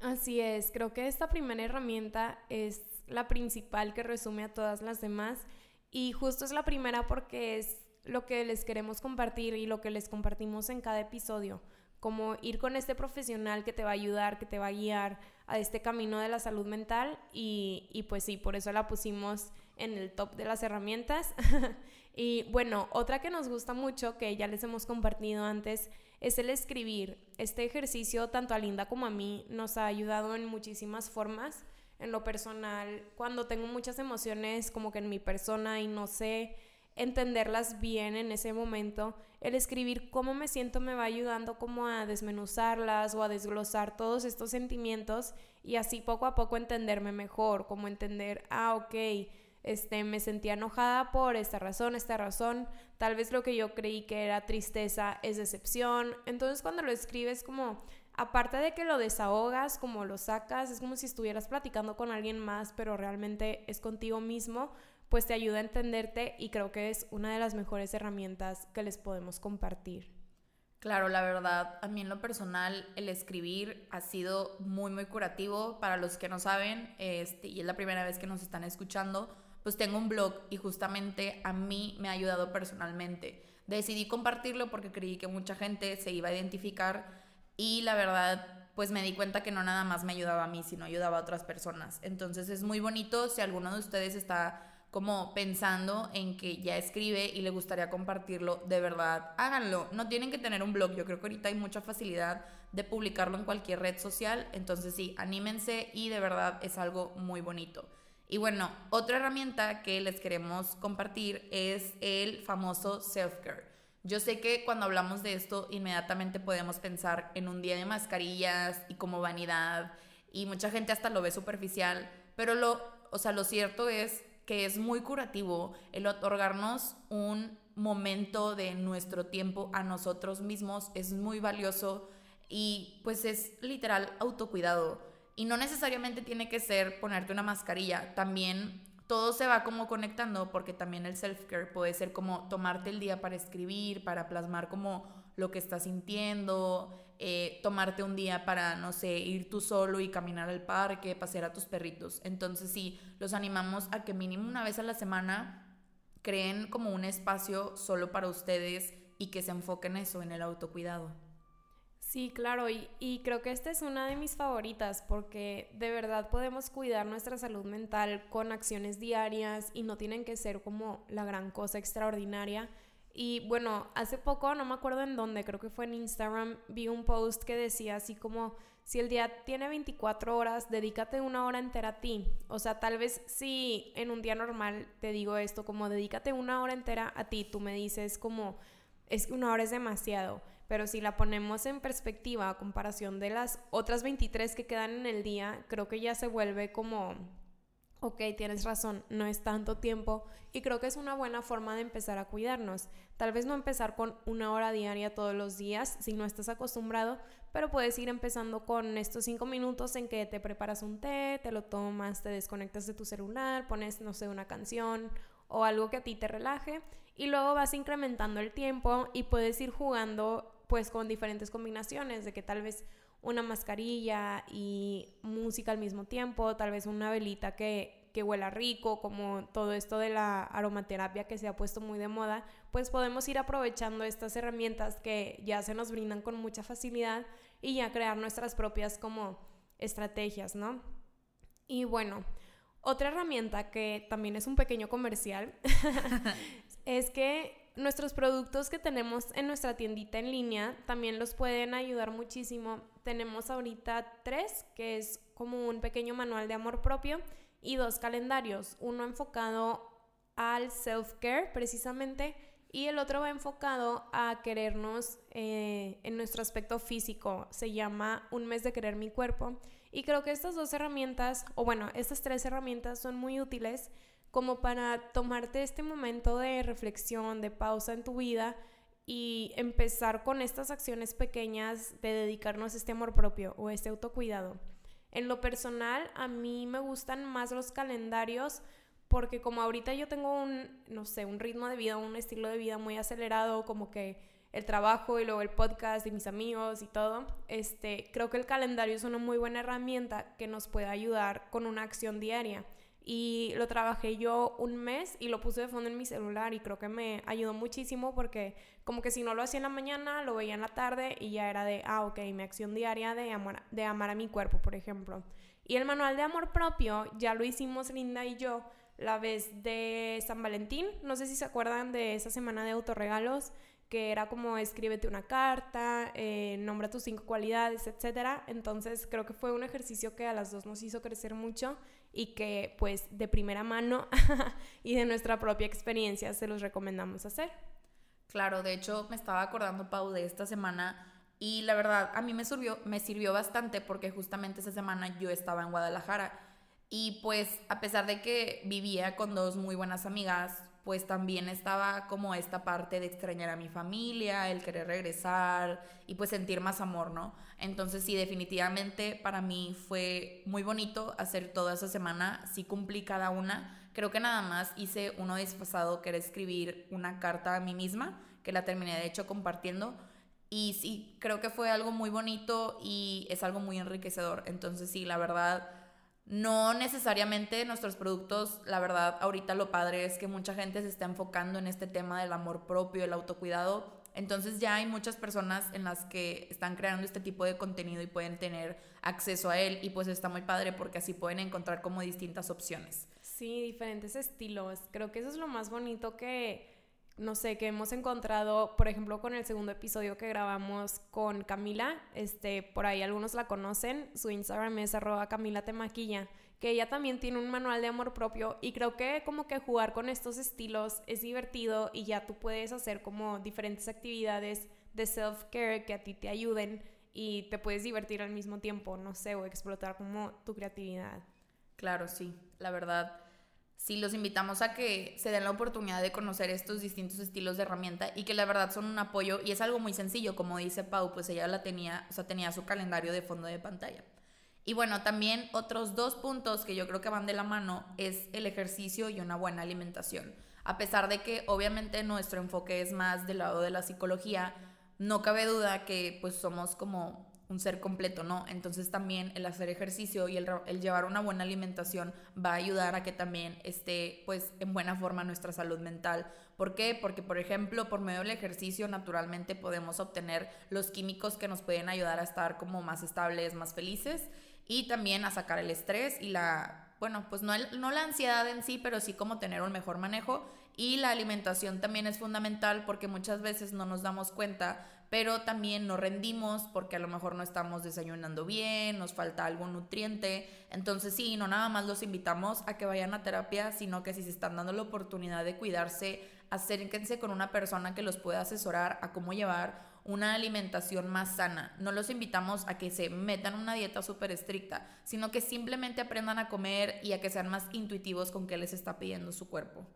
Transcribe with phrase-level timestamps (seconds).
[0.00, 5.00] Así es, creo que esta primera herramienta es la principal que resume a todas las
[5.00, 5.38] demás
[5.90, 9.90] y justo es la primera porque es lo que les queremos compartir y lo que
[9.90, 11.62] les compartimos en cada episodio
[12.00, 15.18] como ir con este profesional que te va a ayudar, que te va a guiar
[15.46, 19.50] a este camino de la salud mental y, y pues sí, por eso la pusimos
[19.76, 21.34] en el top de las herramientas.
[22.16, 25.90] y bueno, otra que nos gusta mucho, que ya les hemos compartido antes,
[26.20, 27.18] es el escribir.
[27.38, 31.64] Este ejercicio, tanto a Linda como a mí, nos ha ayudado en muchísimas formas.
[31.98, 36.56] En lo personal, cuando tengo muchas emociones como que en mi persona y no sé
[36.94, 42.06] entenderlas bien en ese momento, el escribir cómo me siento me va ayudando como a
[42.06, 47.86] desmenuzarlas o a desglosar todos estos sentimientos y así poco a poco entenderme mejor, como
[47.86, 48.94] entender, ah, ok,
[49.66, 52.68] este, me sentía enojada por esta razón, esta razón,
[52.98, 57.42] tal vez lo que yo creí que era tristeza es decepción, entonces cuando lo escribes
[57.42, 62.10] como, aparte de que lo desahogas, como lo sacas, es como si estuvieras platicando con
[62.10, 64.72] alguien más, pero realmente es contigo mismo,
[65.08, 68.82] pues te ayuda a entenderte y creo que es una de las mejores herramientas que
[68.82, 70.16] les podemos compartir.
[70.78, 75.80] Claro, la verdad, a mí en lo personal el escribir ha sido muy, muy curativo.
[75.80, 79.34] Para los que no saben, este, y es la primera vez que nos están escuchando,
[79.66, 83.42] pues tengo un blog y justamente a mí me ha ayudado personalmente.
[83.66, 87.24] Decidí compartirlo porque creí que mucha gente se iba a identificar
[87.56, 88.46] y la verdad,
[88.76, 91.22] pues me di cuenta que no nada más me ayudaba a mí, sino ayudaba a
[91.22, 91.98] otras personas.
[92.02, 97.26] Entonces es muy bonito si alguno de ustedes está como pensando en que ya escribe
[97.26, 99.88] y le gustaría compartirlo, de verdad, háganlo.
[99.90, 103.36] No tienen que tener un blog, yo creo que ahorita hay mucha facilidad de publicarlo
[103.36, 107.88] en cualquier red social, entonces sí, anímense y de verdad es algo muy bonito.
[108.28, 113.64] Y bueno, otra herramienta que les queremos compartir es el famoso self-care.
[114.02, 118.82] Yo sé que cuando hablamos de esto, inmediatamente podemos pensar en un día de mascarillas
[118.88, 119.92] y como vanidad,
[120.32, 122.80] y mucha gente hasta lo ve superficial, pero lo,
[123.10, 129.26] o sea, lo cierto es que es muy curativo el otorgarnos un momento de nuestro
[129.26, 132.10] tiempo a nosotros mismos, es muy valioso
[132.48, 135.00] y pues es literal autocuidado.
[135.36, 140.50] Y no necesariamente tiene que ser ponerte una mascarilla, también todo se va como conectando
[140.50, 145.06] porque también el self-care puede ser como tomarte el día para escribir, para plasmar como
[145.36, 150.10] lo que estás sintiendo, eh, tomarte un día para, no sé, ir tú solo y
[150.10, 152.20] caminar al parque, pasear a tus perritos.
[152.24, 155.66] Entonces sí, los animamos a que mínimo una vez a la semana
[156.22, 161.25] creen como un espacio solo para ustedes y que se enfoquen eso, en el autocuidado.
[162.06, 166.70] Sí, claro, y, creo que esta es una de mis favoritas porque de verdad podemos
[166.70, 171.50] cuidar nuestra salud mental con acciones diarias y no tienen que ser como la gran
[171.50, 172.70] cosa extraordinaria.
[173.12, 176.86] Y bueno, hace poco, no me acuerdo en dónde, creo que fue en Instagram, vi
[176.86, 181.58] un post que decía así como, si el día tiene 24 horas, dedícate una hora
[181.58, 182.28] entera a ti.
[182.46, 186.62] O sea, tal vez si en un día normal te digo esto, como dedícate una
[186.62, 188.58] hora entera a ti, tú me dices como,
[189.08, 193.30] es que una hora es demasiado pero si la ponemos en perspectiva a comparación de
[193.30, 197.14] las otras 23 que quedan en el día, creo que ya se vuelve como,
[198.00, 201.82] ok, tienes razón, no es tanto tiempo y creo que es una buena forma de
[201.82, 202.88] empezar a cuidarnos.
[203.16, 207.18] Tal vez no empezar con una hora diaria todos los días si no estás acostumbrado,
[207.52, 211.52] pero puedes ir empezando con estos cinco minutos en que te preparas un té, te
[211.52, 215.10] lo tomas, te desconectas de tu celular, pones, no sé, una canción
[215.48, 216.82] o algo que a ti te relaje
[217.16, 222.32] y luego vas incrementando el tiempo y puedes ir jugando pues con diferentes combinaciones de
[222.32, 222.84] que tal vez
[223.22, 229.00] una mascarilla y música al mismo tiempo, tal vez una velita que, que huela rico,
[229.00, 233.28] como todo esto de la aromaterapia que se ha puesto muy de moda, pues podemos
[233.28, 237.26] ir aprovechando estas herramientas que ya se nos brindan con mucha facilidad
[237.60, 239.38] y ya crear nuestras propias como
[239.78, 240.80] estrategias, ¿no?
[241.66, 242.24] Y bueno,
[242.80, 245.52] otra herramienta que también es un pequeño comercial
[246.84, 252.10] es que nuestros productos que tenemos en nuestra tiendita en línea también los pueden ayudar
[252.10, 252.80] muchísimo.
[253.04, 257.20] Tenemos ahorita tres, que es como un pequeño manual de amor propio,
[257.60, 259.90] y dos calendarios, uno enfocado
[260.36, 262.34] al self-care precisamente
[262.70, 267.48] y el otro va enfocado a querernos eh, en nuestro aspecto físico.
[267.50, 269.58] Se llama Un mes de querer mi cuerpo.
[269.90, 273.90] Y creo que estas dos herramientas, o bueno, estas tres herramientas son muy útiles
[274.36, 278.54] como para tomarte este momento de reflexión, de pausa en tu vida
[279.06, 284.60] y empezar con estas acciones pequeñas de dedicarnos este amor propio o este autocuidado.
[285.10, 288.60] En lo personal, a mí me gustan más los calendarios
[289.08, 292.58] porque como ahorita yo tengo un, no sé, un ritmo de vida, un estilo de
[292.58, 294.20] vida muy acelerado, como que
[294.52, 298.44] el trabajo y luego el podcast y mis amigos y todo, este, creo que el
[298.44, 302.66] calendario es una muy buena herramienta que nos puede ayudar con una acción diaria
[303.08, 306.58] y lo trabajé yo un mes y lo puse de fondo en mi celular y
[306.58, 310.22] creo que me ayudó muchísimo porque como que si no lo hacía en la mañana,
[310.22, 313.30] lo veía en la tarde y ya era de, ah, ok, mi acción diaria de
[313.30, 315.22] amar, de amar a mi cuerpo, por ejemplo.
[315.64, 318.64] Y el manual de amor propio ya lo hicimos Linda y yo
[318.98, 323.52] la vez de San Valentín, no sé si se acuerdan de esa semana de autorregalos
[323.88, 328.42] que era como escríbete una carta, eh, nombra tus cinco cualidades, etc.
[328.48, 331.76] Entonces creo que fue un ejercicio que a las dos nos hizo crecer mucho
[332.16, 334.08] y que pues de primera mano
[334.82, 337.50] y de nuestra propia experiencia se los recomendamos hacer.
[338.28, 342.32] Claro, de hecho me estaba acordando, Pau, de esta semana y la verdad a mí
[342.32, 346.40] me sirvió, me sirvió bastante porque justamente esa semana yo estaba en Guadalajara
[346.88, 352.06] y pues a pesar de que vivía con dos muy buenas amigas, pues también estaba
[352.06, 356.80] como esta parte de extrañar a mi familia, el querer regresar y pues sentir más
[356.80, 357.34] amor, ¿no?
[357.58, 363.30] Entonces sí, definitivamente para mí fue muy bonito hacer toda esa semana, sí cumplí cada
[363.30, 367.74] una, creo que nada más hice uno desfasado que era escribir una carta a mí
[367.74, 369.96] misma, que la terminé de hecho compartiendo.
[370.50, 374.44] Y sí, creo que fue algo muy bonito y es algo muy enriquecedor.
[374.46, 375.68] Entonces sí, la verdad
[376.26, 381.04] no necesariamente nuestros productos, la verdad, ahorita lo padre es que mucha gente se está
[381.04, 383.94] enfocando en este tema del amor propio, el autocuidado.
[384.12, 388.06] Entonces ya hay muchas personas en las que están creando este tipo de contenido y
[388.06, 392.00] pueden tener acceso a él y pues está muy padre porque así pueden encontrar como
[392.00, 393.06] distintas opciones.
[393.20, 394.80] Sí, diferentes estilos.
[394.90, 396.75] Creo que eso es lo más bonito que,
[397.16, 402.00] no sé, que hemos encontrado, por ejemplo, con el segundo episodio que grabamos con Camila,
[402.14, 405.64] este, por ahí algunos la conocen, su Instagram es arroba Camila
[406.60, 409.92] que ella también tiene un manual de amor propio y creo que como que jugar
[409.92, 415.84] con estos estilos es divertido y ya tú puedes hacer como diferentes actividades de self-care
[415.84, 416.82] que a ti te ayuden
[417.12, 421.22] y te puedes divertir al mismo tiempo, no sé, o explotar como tu creatividad.
[421.76, 423.25] Claro, sí, la verdad.
[423.76, 427.62] Sí, los invitamos a que se den la oportunidad de conocer estos distintos estilos de
[427.64, 430.82] herramienta y que la verdad son un apoyo y es algo muy sencillo, como dice
[430.82, 434.02] Pau, pues ella la tenía, o tenía su calendario de fondo de pantalla.
[434.64, 438.28] Y bueno, también otros dos puntos que yo creo que van de la mano es
[438.32, 440.34] el ejercicio y una buena alimentación.
[440.64, 444.54] A pesar de que obviamente nuestro enfoque es más del lado de la psicología,
[444.98, 448.44] no cabe duda que pues somos como un ser completo, ¿no?
[448.48, 452.94] Entonces también el hacer ejercicio y el, el, llevar una buena alimentación va a ayudar
[452.94, 456.26] a que también esté pues en buena forma nuestra salud mental.
[456.56, 456.98] ¿Por qué?
[457.00, 461.88] Porque por ejemplo por medio del ejercicio naturalmente podemos obtener los químicos que nos pueden
[461.88, 464.28] ayudar a estar como más estables, más felices
[464.66, 468.62] y también a sacar el estrés y la, bueno, pues no, no la ansiedad en
[468.62, 470.44] sí, pero sí como tener un mejor manejo.
[470.78, 475.86] Y la alimentación también es fundamental porque muchas veces no nos damos cuenta, pero también
[475.86, 480.48] no rendimos porque a lo mejor no estamos desayunando bien, nos falta algún nutriente.
[480.70, 484.22] Entonces sí, no nada más los invitamos a que vayan a terapia, sino que si
[484.22, 488.98] se están dando la oportunidad de cuidarse, acérquense con una persona que los pueda asesorar
[489.02, 491.74] a cómo llevar una alimentación más sana.
[491.80, 496.38] No los invitamos a que se metan una dieta súper estricta, sino que simplemente aprendan
[496.38, 499.86] a comer y a que sean más intuitivos con qué les está pidiendo su cuerpo.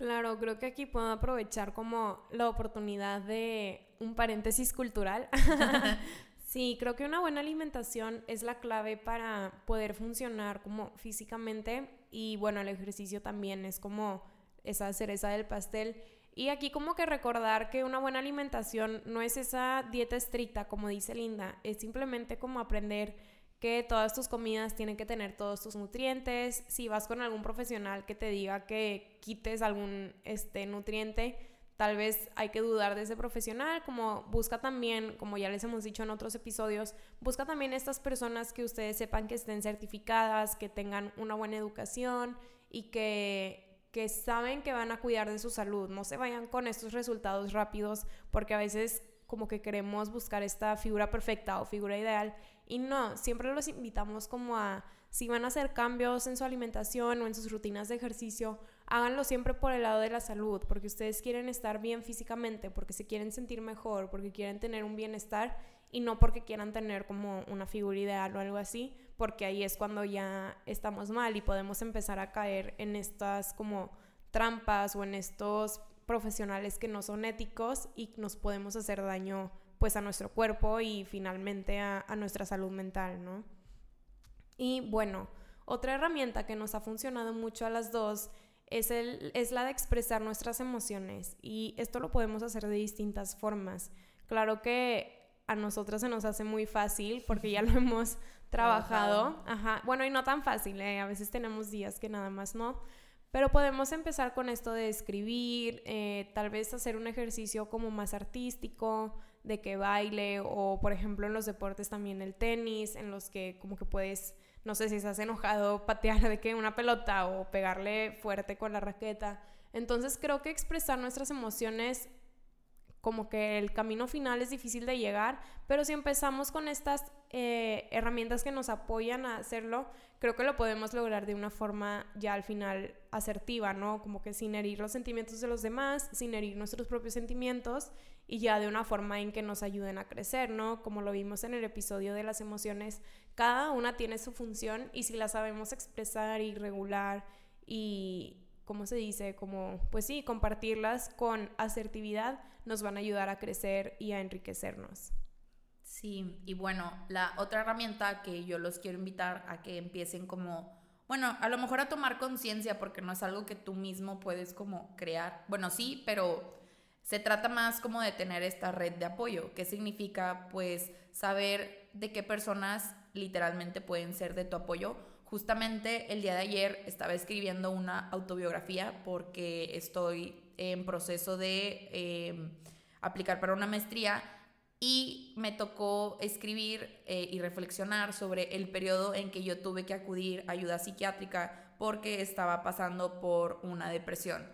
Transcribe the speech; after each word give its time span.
Claro, 0.00 0.38
creo 0.38 0.58
que 0.58 0.64
aquí 0.64 0.86
puedo 0.86 1.12
aprovechar 1.12 1.74
como 1.74 2.26
la 2.30 2.48
oportunidad 2.48 3.20
de 3.20 3.86
un 3.98 4.14
paréntesis 4.14 4.72
cultural. 4.72 5.28
sí, 6.46 6.78
creo 6.80 6.96
que 6.96 7.04
una 7.04 7.20
buena 7.20 7.40
alimentación 7.40 8.24
es 8.26 8.42
la 8.42 8.60
clave 8.60 8.96
para 8.96 9.52
poder 9.66 9.92
funcionar 9.92 10.62
como 10.62 10.96
físicamente 10.96 11.86
y 12.10 12.38
bueno, 12.38 12.62
el 12.62 12.68
ejercicio 12.68 13.20
también 13.20 13.66
es 13.66 13.78
como 13.78 14.22
esa 14.64 14.90
cereza 14.94 15.28
del 15.28 15.44
pastel. 15.44 16.02
Y 16.34 16.48
aquí 16.48 16.70
como 16.70 16.94
que 16.94 17.04
recordar 17.04 17.68
que 17.68 17.84
una 17.84 17.98
buena 17.98 18.20
alimentación 18.20 19.02
no 19.04 19.20
es 19.20 19.36
esa 19.36 19.86
dieta 19.92 20.16
estricta, 20.16 20.66
como 20.66 20.88
dice 20.88 21.14
Linda, 21.14 21.58
es 21.62 21.78
simplemente 21.78 22.38
como 22.38 22.60
aprender 22.60 23.18
que 23.60 23.84
todas 23.86 24.14
tus 24.14 24.26
comidas 24.26 24.74
tienen 24.74 24.96
que 24.96 25.06
tener 25.06 25.36
todos 25.36 25.60
tus 25.60 25.76
nutrientes. 25.76 26.64
Si 26.66 26.88
vas 26.88 27.06
con 27.06 27.20
algún 27.20 27.42
profesional 27.42 28.06
que 28.06 28.14
te 28.14 28.30
diga 28.30 28.66
que 28.66 29.18
quites 29.20 29.60
algún 29.60 30.14
este, 30.24 30.64
nutriente, 30.66 31.38
tal 31.76 31.96
vez 31.96 32.30
hay 32.36 32.48
que 32.48 32.60
dudar 32.60 32.94
de 32.94 33.02
ese 33.02 33.16
profesional, 33.16 33.82
como 33.84 34.22
busca 34.24 34.60
también, 34.60 35.16
como 35.18 35.36
ya 35.36 35.50
les 35.50 35.62
hemos 35.62 35.84
dicho 35.84 36.02
en 36.02 36.10
otros 36.10 36.34
episodios, 36.34 36.94
busca 37.20 37.44
también 37.44 37.74
estas 37.74 38.00
personas 38.00 38.52
que 38.52 38.64
ustedes 38.64 38.96
sepan 38.96 39.28
que 39.28 39.34
estén 39.34 39.62
certificadas, 39.62 40.56
que 40.56 40.70
tengan 40.70 41.12
una 41.16 41.34
buena 41.34 41.56
educación 41.56 42.36
y 42.70 42.90
que 42.90 43.66
que 43.92 44.08
saben 44.08 44.62
que 44.62 44.72
van 44.72 44.92
a 44.92 45.00
cuidar 45.00 45.28
de 45.28 45.40
su 45.40 45.50
salud. 45.50 45.88
No 45.88 46.04
se 46.04 46.16
vayan 46.16 46.46
con 46.46 46.68
estos 46.68 46.92
resultados 46.92 47.52
rápidos 47.52 48.06
porque 48.30 48.54
a 48.54 48.58
veces 48.58 49.02
como 49.26 49.48
que 49.48 49.62
queremos 49.62 50.10
buscar 50.10 50.42
esta 50.42 50.76
figura 50.76 51.10
perfecta 51.10 51.60
o 51.60 51.64
figura 51.64 51.98
ideal 51.98 52.34
y 52.70 52.78
no, 52.78 53.16
siempre 53.16 53.52
los 53.52 53.66
invitamos 53.68 54.28
como 54.28 54.56
a 54.56 54.84
si 55.10 55.26
van 55.26 55.44
a 55.44 55.48
hacer 55.48 55.72
cambios 55.72 56.28
en 56.28 56.36
su 56.36 56.44
alimentación 56.44 57.20
o 57.20 57.26
en 57.26 57.34
sus 57.34 57.50
rutinas 57.50 57.88
de 57.88 57.96
ejercicio, 57.96 58.60
háganlo 58.86 59.24
siempre 59.24 59.54
por 59.54 59.72
el 59.72 59.82
lado 59.82 59.98
de 59.98 60.08
la 60.08 60.20
salud, 60.20 60.62
porque 60.68 60.86
ustedes 60.86 61.20
quieren 61.20 61.48
estar 61.48 61.80
bien 61.80 62.04
físicamente, 62.04 62.70
porque 62.70 62.92
se 62.92 63.08
quieren 63.08 63.32
sentir 63.32 63.60
mejor, 63.60 64.08
porque 64.08 64.30
quieren 64.30 64.60
tener 64.60 64.84
un 64.84 64.94
bienestar 64.94 65.58
y 65.90 65.98
no 65.98 66.20
porque 66.20 66.44
quieran 66.44 66.72
tener 66.72 67.06
como 67.06 67.44
una 67.48 67.66
figura 67.66 67.98
ideal 67.98 68.36
o 68.36 68.38
algo 68.38 68.56
así, 68.56 68.94
porque 69.16 69.44
ahí 69.44 69.64
es 69.64 69.76
cuando 69.76 70.04
ya 70.04 70.56
estamos 70.64 71.10
mal 71.10 71.36
y 71.36 71.40
podemos 71.40 71.82
empezar 71.82 72.20
a 72.20 72.30
caer 72.30 72.76
en 72.78 72.94
estas 72.94 73.52
como 73.52 73.90
trampas 74.30 74.94
o 74.94 75.02
en 75.02 75.16
estos 75.16 75.80
profesionales 76.06 76.78
que 76.78 76.86
no 76.86 77.02
son 77.02 77.24
éticos 77.24 77.88
y 77.96 78.12
nos 78.16 78.36
podemos 78.36 78.76
hacer 78.76 79.02
daño 79.02 79.50
pues 79.80 79.96
a 79.96 80.02
nuestro 80.02 80.28
cuerpo 80.28 80.80
y 80.80 81.04
finalmente 81.04 81.80
a, 81.80 82.04
nuestra 82.14 82.44
salud 82.44 82.70
mental, 82.70 83.24
¿no? 83.24 83.42
Y 84.58 84.82
bueno, 84.82 85.26
otra 85.64 85.94
herramienta 85.94 86.44
que 86.44 86.54
nos 86.54 86.74
ha 86.74 86.82
funcionado 86.82 87.32
mucho 87.32 87.64
a 87.64 87.70
las 87.70 87.90
dos 87.90 88.30
es, 88.66 88.90
el, 88.90 89.32
es 89.34 89.52
la 89.52 89.64
de 89.64 89.70
expresar 89.70 90.20
nuestras 90.20 90.60
emociones 90.60 91.38
y 91.40 91.74
esto 91.78 91.98
lo 91.98 92.12
podemos 92.12 92.42
hacer 92.42 92.66
de 92.66 92.74
distintas 92.74 93.36
formas. 93.36 93.90
Claro 94.26 94.60
que 94.60 95.18
a 95.46 95.56
nosotros 95.56 96.02
se 96.02 96.10
nos 96.10 96.26
hace 96.26 96.44
muy 96.44 96.66
fácil 96.66 97.24
porque 97.26 97.50
ya 97.50 97.62
lo 97.62 97.70
hemos 97.78 98.18
trabajado. 98.50 99.42
Ajá. 99.46 99.80
Bueno, 99.86 100.04
y 100.04 100.10
no 100.10 100.24
tan 100.24 100.42
fácil, 100.42 100.78
¿eh? 100.82 101.00
a 101.00 101.06
veces 101.06 101.30
tenemos 101.30 101.70
días 101.70 101.98
que 101.98 102.10
nada 102.10 102.28
más 102.28 102.54
no. 102.54 102.82
Pero 103.30 103.48
podemos 103.48 103.92
empezar 103.92 104.34
con 104.34 104.50
esto 104.50 104.74
de 104.74 104.90
escribir, 104.90 105.82
eh, 105.86 106.30
tal 106.34 106.50
vez 106.50 106.74
hacer 106.74 106.96
un 106.96 107.06
ejercicio 107.06 107.70
como 107.70 107.90
más 107.90 108.12
artístico, 108.12 109.16
de 109.42 109.60
que 109.60 109.76
baile, 109.76 110.40
o 110.40 110.78
por 110.80 110.92
ejemplo 110.92 111.26
en 111.26 111.32
los 111.32 111.46
deportes 111.46 111.88
también 111.88 112.22
el 112.22 112.34
tenis, 112.34 112.96
en 112.96 113.10
los 113.10 113.30
que 113.30 113.58
como 113.60 113.76
que 113.76 113.84
puedes, 113.84 114.34
no 114.64 114.74
sé 114.74 114.88
si 114.88 114.96
estás 114.96 115.18
enojado, 115.18 115.86
patear 115.86 116.20
de 116.20 116.40
que 116.40 116.54
una 116.54 116.76
pelota 116.76 117.26
o 117.26 117.50
pegarle 117.50 118.18
fuerte 118.20 118.56
con 118.56 118.72
la 118.72 118.80
raqueta. 118.80 119.42
Entonces 119.72 120.18
creo 120.20 120.42
que 120.42 120.50
expresar 120.50 120.98
nuestras 120.98 121.30
emociones 121.30 122.08
como 123.00 123.28
que 123.28 123.58
el 123.58 123.72
camino 123.72 124.06
final 124.06 124.42
es 124.42 124.50
difícil 124.50 124.84
de 124.84 124.98
llegar, 124.98 125.40
pero 125.66 125.84
si 125.84 125.92
empezamos 125.92 126.50
con 126.50 126.68
estas 126.68 127.10
eh, 127.32 127.88
herramientas 127.92 128.42
que 128.42 128.50
nos 128.50 128.68
apoyan 128.68 129.24
a 129.24 129.36
hacerlo, 129.36 129.86
creo 130.18 130.34
que 130.34 130.42
lo 130.42 130.56
podemos 130.56 130.92
lograr 130.94 131.26
de 131.26 131.36
una 131.36 131.50
forma 131.50 132.06
ya 132.16 132.34
al 132.34 132.42
final 132.42 132.94
asertiva, 133.12 133.72
¿no? 133.72 134.02
Como 134.02 134.20
que 134.20 134.34
sin 134.34 134.56
herir 134.56 134.80
los 134.80 134.90
sentimientos 134.90 135.40
de 135.40 135.46
los 135.46 135.62
demás, 135.62 136.08
sin 136.12 136.34
herir 136.34 136.56
nuestros 136.56 136.88
propios 136.88 137.14
sentimientos 137.14 137.92
y 138.26 138.40
ya 138.40 138.58
de 138.58 138.66
una 138.66 138.84
forma 138.84 139.20
en 139.20 139.30
que 139.30 139.42
nos 139.42 139.62
ayuden 139.62 139.98
a 139.98 140.08
crecer, 140.08 140.50
¿no? 140.50 140.82
Como 140.82 141.02
lo 141.02 141.12
vimos 141.12 141.44
en 141.44 141.54
el 141.54 141.62
episodio 141.62 142.14
de 142.14 142.24
las 142.24 142.40
emociones, 142.40 143.00
cada 143.36 143.70
una 143.70 143.96
tiene 143.96 144.18
su 144.18 144.32
función 144.32 144.90
y 144.92 145.04
si 145.04 145.16
la 145.16 145.28
sabemos 145.28 145.72
expresar 145.72 146.40
y 146.40 146.54
regular 146.54 147.24
y 147.64 148.38
¿cómo 148.64 148.86
se 148.86 148.96
dice? 148.96 149.36
Como, 149.36 149.80
pues 149.90 150.04
sí, 150.04 150.24
compartirlas 150.24 151.10
con 151.10 151.48
asertividad 151.58 152.42
nos 152.64 152.82
van 152.82 152.96
a 152.96 153.00
ayudar 153.00 153.28
a 153.28 153.38
crecer 153.38 153.96
y 154.00 154.12
a 154.12 154.20
enriquecernos. 154.20 155.12
Sí, 156.00 156.40
y 156.46 156.54
bueno, 156.54 156.92
la 157.08 157.34
otra 157.36 157.60
herramienta 157.60 158.22
que 158.22 158.44
yo 158.44 158.58
los 158.58 158.78
quiero 158.78 158.98
invitar 158.98 159.44
a 159.48 159.60
que 159.60 159.76
empiecen 159.76 160.26
como, 160.26 160.72
bueno, 161.08 161.36
a 161.40 161.48
lo 161.48 161.58
mejor 161.58 161.80
a 161.80 161.88
tomar 161.88 162.18
conciencia 162.18 162.78
porque 162.78 163.02
no 163.02 163.12
es 163.12 163.22
algo 163.22 163.44
que 163.44 163.54
tú 163.54 163.74
mismo 163.74 164.18
puedes 164.18 164.54
como 164.54 164.96
crear. 164.96 165.44
Bueno, 165.48 165.68
sí, 165.68 166.02
pero 166.06 166.58
se 167.02 167.18
trata 167.18 167.48
más 167.48 167.80
como 167.80 168.00
de 168.00 168.12
tener 168.12 168.42
esta 168.42 168.72
red 168.72 168.94
de 168.94 169.04
apoyo. 169.04 169.52
¿Qué 169.54 169.64
significa? 169.64 170.48
Pues 170.50 170.90
saber 171.12 171.90
de 171.92 172.12
qué 172.12 172.22
personas 172.22 172.94
literalmente 173.12 173.80
pueden 173.80 174.14
ser 174.14 174.34
de 174.34 174.44
tu 174.44 174.56
apoyo 174.56 174.96
Justamente 175.30 176.12
el 176.12 176.22
día 176.22 176.34
de 176.34 176.40
ayer 176.40 176.82
estaba 176.86 177.14
escribiendo 177.14 177.70
una 177.70 178.08
autobiografía 178.08 179.00
porque 179.04 179.76
estoy 179.76 180.42
en 180.56 180.84
proceso 180.84 181.36
de 181.36 181.88
em, 181.92 182.50
aplicar 183.00 183.38
para 183.38 183.52
una 183.52 183.68
maestría 183.68 184.24
y 184.80 185.34
me 185.36 185.52
tocó 185.52 186.16
escribir 186.20 187.02
eh, 187.06 187.28
y 187.30 187.38
reflexionar 187.40 188.14
sobre 188.14 188.56
el 188.56 188.70
periodo 188.70 189.14
en 189.14 189.30
que 189.30 189.42
yo 189.42 189.60
tuve 189.60 189.84
que 189.84 189.92
acudir 189.92 190.42
a 190.48 190.52
ayuda 190.52 190.78
psiquiátrica 190.78 191.74
porque 191.78 192.22
estaba 192.22 192.62
pasando 192.62 193.20
por 193.20 193.60
una 193.62 193.90
depresión. 193.90 194.46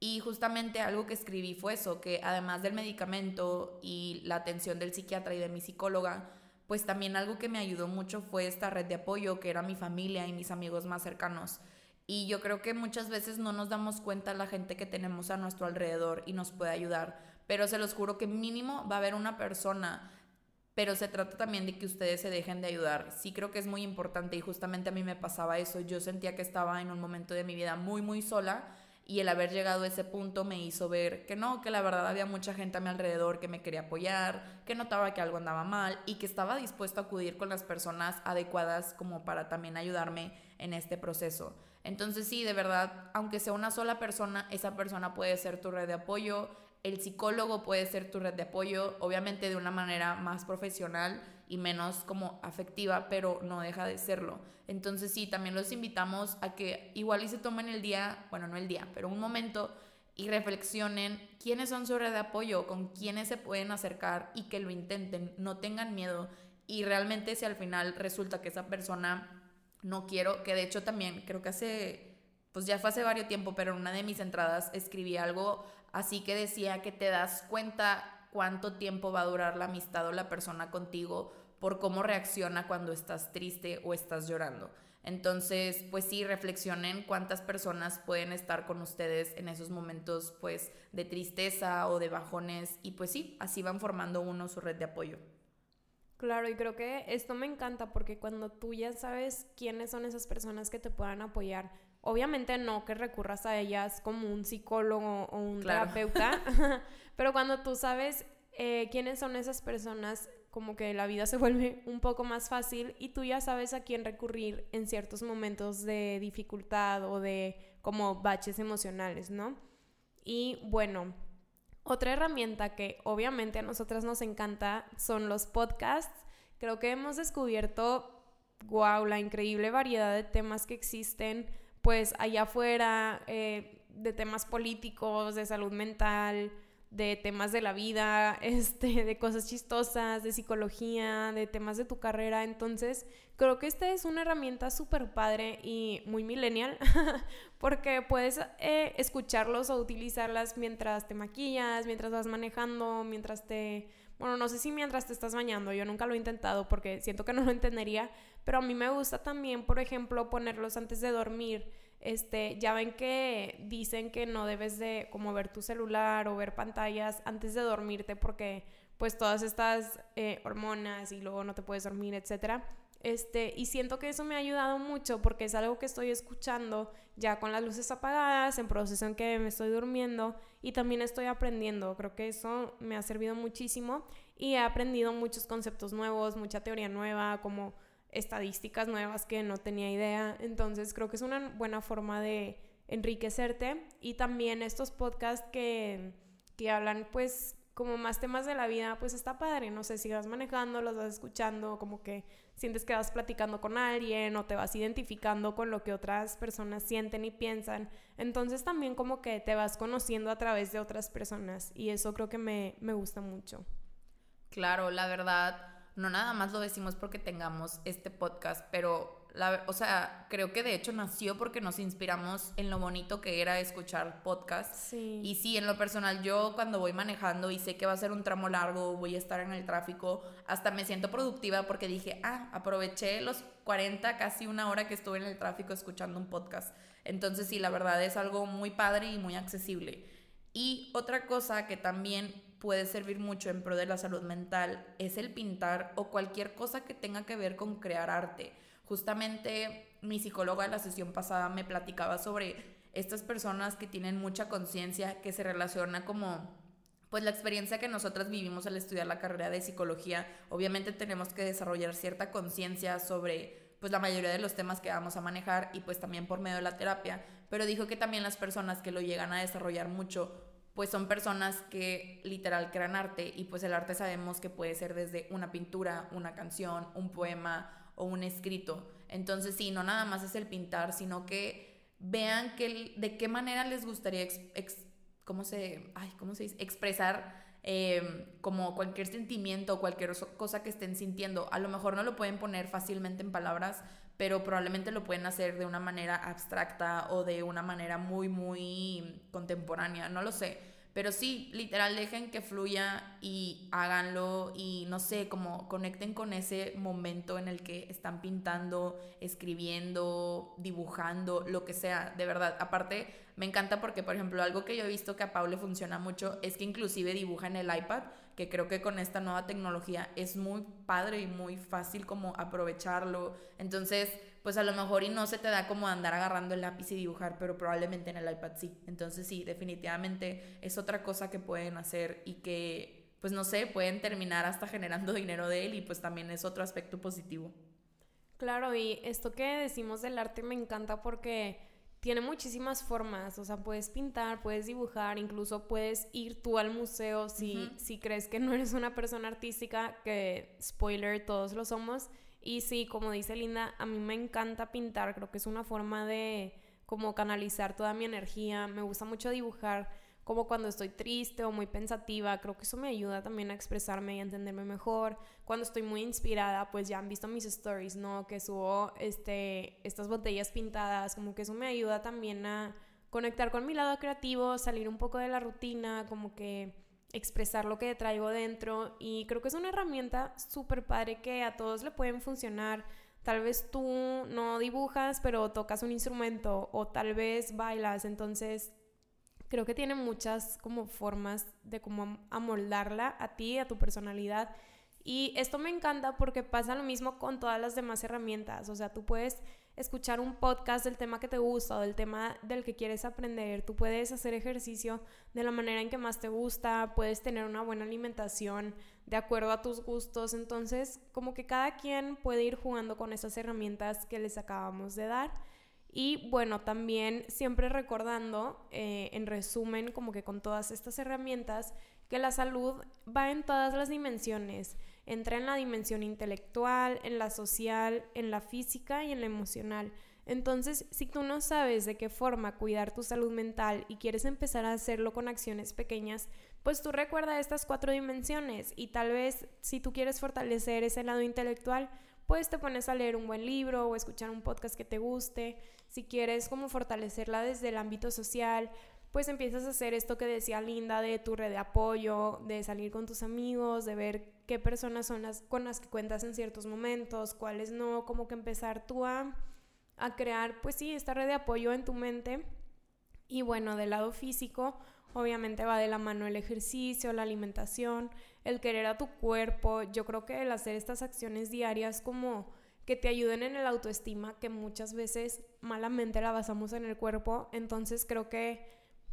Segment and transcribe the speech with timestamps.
[0.00, 4.92] Y justamente algo que escribí fue eso, que además del medicamento y la atención del
[4.92, 6.30] psiquiatra y de mi psicóloga,
[6.66, 9.76] pues también algo que me ayudó mucho fue esta red de apoyo que era mi
[9.76, 11.60] familia y mis amigos más cercanos.
[12.06, 15.36] Y yo creo que muchas veces no nos damos cuenta la gente que tenemos a
[15.36, 17.33] nuestro alrededor y nos puede ayudar.
[17.46, 20.10] Pero se los juro que mínimo va a haber una persona.
[20.74, 23.12] Pero se trata también de que ustedes se dejen de ayudar.
[23.16, 25.80] Sí creo que es muy importante y justamente a mí me pasaba eso.
[25.80, 28.64] Yo sentía que estaba en un momento de mi vida muy, muy sola
[29.06, 32.06] y el haber llegado a ese punto me hizo ver que no, que la verdad
[32.06, 35.62] había mucha gente a mi alrededor que me quería apoyar, que notaba que algo andaba
[35.62, 40.32] mal y que estaba dispuesto a acudir con las personas adecuadas como para también ayudarme
[40.58, 41.54] en este proceso.
[41.82, 45.86] Entonces sí, de verdad, aunque sea una sola persona, esa persona puede ser tu red
[45.86, 46.48] de apoyo,
[46.84, 51.56] el psicólogo puede ser tu red de apoyo, obviamente de una manera más profesional y
[51.56, 54.38] menos como afectiva, pero no deja de serlo.
[54.68, 58.56] Entonces sí, también los invitamos a que igual y se tomen el día, bueno, no
[58.56, 59.74] el día, pero un momento
[60.14, 64.60] y reflexionen quiénes son su red de apoyo, con quiénes se pueden acercar y que
[64.60, 66.28] lo intenten, no tengan miedo
[66.66, 69.42] y realmente si al final resulta que esa persona
[69.82, 72.16] no quiero, que de hecho también creo que hace,
[72.52, 76.20] pues ya fue hace varios tiempo, pero en una de mis entradas escribí algo así
[76.22, 80.28] que decía que te das cuenta cuánto tiempo va a durar la amistad o la
[80.28, 84.70] persona contigo por cómo reacciona cuando estás triste o estás llorando.
[85.04, 91.04] Entonces, pues sí, reflexionen cuántas personas pueden estar con ustedes en esos momentos pues de
[91.04, 95.18] tristeza o de bajones y pues sí, así van formando uno su red de apoyo.
[96.16, 100.26] Claro, y creo que esto me encanta porque cuando tú ya sabes quiénes son esas
[100.26, 101.70] personas que te puedan apoyar,
[102.04, 106.40] obviamente no que recurras a ellas como un psicólogo o un terapeuta,
[107.16, 111.82] pero cuando tú sabes eh, quiénes son esas personas, como que la vida se vuelve
[111.86, 116.18] un poco más fácil y tú ya sabes a quién recurrir en ciertos momentos de
[116.20, 119.56] dificultad o de como baches emocionales, ¿no?
[120.24, 121.12] Y bueno,
[121.82, 126.24] otra herramienta que obviamente a nosotras nos encanta son los podcasts.
[126.58, 128.22] Creo que hemos descubierto,
[128.66, 131.46] wow, la increíble variedad de temas que existen,
[131.84, 136.50] pues allá afuera, eh, de temas políticos, de salud mental,
[136.90, 142.00] de temas de la vida, este, de cosas chistosas, de psicología, de temas de tu
[142.00, 142.42] carrera.
[142.42, 143.04] Entonces,
[143.36, 146.78] creo que esta es una herramienta súper padre y muy millennial,
[147.58, 153.88] porque puedes eh, escucharlos o utilizarlas mientras te maquillas, mientras vas manejando, mientras te...
[154.18, 157.26] Bueno, no sé si mientras te estás bañando, yo nunca lo he intentado porque siento
[157.26, 158.10] que no lo entendería,
[158.44, 161.70] pero a mí me gusta también, por ejemplo, ponerlos antes de dormir
[162.04, 166.54] este, ya ven que dicen que no debes de como ver tu celular o ver
[166.54, 168.62] pantallas antes de dormirte porque
[168.98, 172.68] pues todas estas eh, hormonas y luego no te puedes dormir, etcétera.
[173.00, 176.92] Este, y siento que eso me ha ayudado mucho porque es algo que estoy escuchando
[177.16, 181.24] ya con las luces apagadas, en proceso en que me estoy durmiendo y también estoy
[181.24, 181.96] aprendiendo.
[181.96, 186.88] Creo que eso me ha servido muchísimo y he aprendido muchos conceptos nuevos, mucha teoría
[186.88, 187.74] nueva, como
[188.14, 190.36] estadísticas nuevas que no tenía idea.
[190.40, 196.12] Entonces creo que es una buena forma de enriquecerte y también estos podcasts que,
[196.56, 200.10] que hablan pues como más temas de la vida, pues está padre, no sé, si
[200.10, 202.24] vas manejando, los vas escuchando, como que
[202.54, 206.84] sientes que vas platicando con alguien o te vas identificando con lo que otras personas
[206.84, 207.90] sienten y piensan.
[208.16, 212.28] Entonces también como que te vas conociendo a través de otras personas y eso creo
[212.28, 213.66] que me, me gusta mucho.
[214.50, 219.72] Claro, la verdad, no nada más lo decimos porque tengamos este podcast, pero, la, o
[219.72, 224.22] sea, creo que de hecho nació porque nos inspiramos en lo bonito que era escuchar
[224.22, 224.92] podcasts.
[224.92, 228.12] Y sí, en lo personal, yo cuando voy manejando y sé que va a ser
[228.12, 232.20] un tramo largo, voy a estar en el tráfico, hasta me siento productiva porque dije,
[232.24, 236.76] ah, aproveché los 40, casi una hora que estuve en el tráfico escuchando un podcast.
[237.04, 240.08] Entonces sí, la verdad es algo muy padre y muy accesible.
[240.52, 245.18] Y otra cosa que también puede servir mucho en pro de la salud mental es
[245.18, 248.54] el pintar o cualquier cosa que tenga que ver con crear arte.
[248.86, 252.56] Justamente mi psicóloga en la sesión pasada me platicaba sobre
[252.94, 256.56] estas personas que tienen mucha conciencia, que se relaciona como
[257.10, 261.44] pues la experiencia que nosotras vivimos al estudiar la carrera de psicología, obviamente tenemos que
[261.44, 265.80] desarrollar cierta conciencia sobre pues la mayoría de los temas que vamos a manejar y
[265.80, 269.02] pues también por medio de la terapia, pero dijo que también las personas que lo
[269.02, 273.94] llegan a desarrollar mucho pues son personas que literal crean arte y pues el arte
[273.94, 278.90] sabemos que puede ser desde una pintura, una canción, un poema o un escrito.
[279.08, 283.64] Entonces sí, no nada más es el pintar, sino que vean que, de qué manera
[283.64, 284.26] les gustaría,
[285.24, 290.96] ¿cómo, se, ay, ¿cómo se expresar em, como cualquier sentimiento o cualquier cosa que estén
[290.96, 291.48] sintiendo.
[291.52, 293.84] A lo mejor no lo pueden poner fácilmente en palabras,
[294.16, 299.22] pero probablemente lo pueden hacer de una manera abstracta o de una manera muy, muy
[299.30, 300.74] contemporánea, no lo sé.
[300.94, 306.72] Pero sí, literal, dejen que fluya y háganlo y no sé, como conecten con ese
[306.76, 312.56] momento en el que están pintando, escribiendo, dibujando, lo que sea, de verdad.
[312.60, 315.56] Aparte, me encanta porque, por ejemplo, algo que yo he visto que a Pau le
[315.56, 318.04] funciona mucho es que inclusive dibuja en el iPad,
[318.36, 323.36] que creo que con esta nueva tecnología es muy padre y muy fácil como aprovecharlo.
[323.58, 326.92] Entonces, pues a lo mejor y no se te da como andar agarrando el lápiz
[326.92, 328.76] y dibujar, pero probablemente en el iPad sí.
[328.86, 334.00] Entonces sí, definitivamente es otra cosa que pueden hacer y que, pues no sé, pueden
[334.00, 337.52] terminar hasta generando dinero de él y pues también es otro aspecto positivo.
[338.36, 341.58] Claro, y esto que decimos del arte me encanta porque
[342.04, 347.30] tiene muchísimas formas, o sea, puedes pintar, puedes dibujar, incluso puedes ir tú al museo
[347.30, 352.10] si, si crees que no eres una persona artística, que spoiler, todos lo somos,
[352.42, 356.04] y sí, como dice Linda, a mí me encanta pintar, creo que es una forma
[356.04, 356.52] de
[356.84, 359.88] como canalizar toda mi energía, me gusta mucho dibujar
[360.24, 364.16] como cuando estoy triste o muy pensativa, creo que eso me ayuda también a expresarme
[364.16, 365.18] y a entenderme mejor.
[365.44, 368.26] Cuando estoy muy inspirada, pues ya han visto mis stories, ¿no?
[368.26, 372.74] Que subo este, estas botellas pintadas, como que eso me ayuda también a
[373.10, 376.74] conectar con mi lado creativo, salir un poco de la rutina, como que
[377.12, 381.56] expresar lo que traigo dentro y creo que es una herramienta súper padre que a
[381.56, 382.84] todos le pueden funcionar.
[383.22, 383.82] Tal vez tú
[384.28, 388.73] no dibujas, pero tocas un instrumento o tal vez bailas, entonces
[389.54, 394.50] creo que tiene muchas como formas de cómo amoldarla a ti, a tu personalidad.
[395.04, 398.68] Y esto me encanta porque pasa lo mismo con todas las demás herramientas.
[398.68, 399.38] O sea, tú puedes
[399.76, 403.62] escuchar un podcast del tema que te gusta o del tema del que quieres aprender.
[403.62, 405.00] Tú puedes hacer ejercicio
[405.34, 408.74] de la manera en que más te gusta, puedes tener una buena alimentación
[409.06, 410.34] de acuerdo a tus gustos.
[410.34, 415.06] Entonces, como que cada quien puede ir jugando con esas herramientas que les acabamos de
[415.06, 415.30] dar.
[415.96, 421.72] Y bueno, también siempre recordando, eh, en resumen, como que con todas estas herramientas,
[422.08, 424.76] que la salud va en todas las dimensiones.
[425.06, 429.92] Entra en la dimensión intelectual, en la social, en la física y en la emocional.
[430.26, 434.64] Entonces, si tú no sabes de qué forma cuidar tu salud mental y quieres empezar
[434.64, 436.28] a hacerlo con acciones pequeñas,
[436.64, 441.20] pues tú recuerda estas cuatro dimensiones y tal vez si tú quieres fortalecer ese lado
[441.20, 441.88] intelectual,
[442.26, 445.56] pues te pones a leer un buen libro o escuchar un podcast que te guste.
[445.88, 448.70] Si quieres como fortalecerla desde el ámbito social,
[449.12, 452.90] pues empiezas a hacer esto que decía Linda de tu red de apoyo, de salir
[452.90, 456.66] con tus amigos, de ver qué personas son las con las que cuentas en ciertos
[456.66, 459.36] momentos, cuáles no, como que empezar tú a,
[459.96, 462.44] a crear, pues sí, esta red de apoyo en tu mente.
[463.28, 464.78] Y bueno, del lado físico,
[465.14, 468.10] Obviamente va de la mano el ejercicio, la alimentación,
[468.44, 469.82] el querer a tu cuerpo.
[469.82, 472.52] Yo creo que el hacer estas acciones diarias como
[472.84, 477.48] que te ayuden en el autoestima, que muchas veces malamente la basamos en el cuerpo.
[477.52, 478.66] Entonces creo que,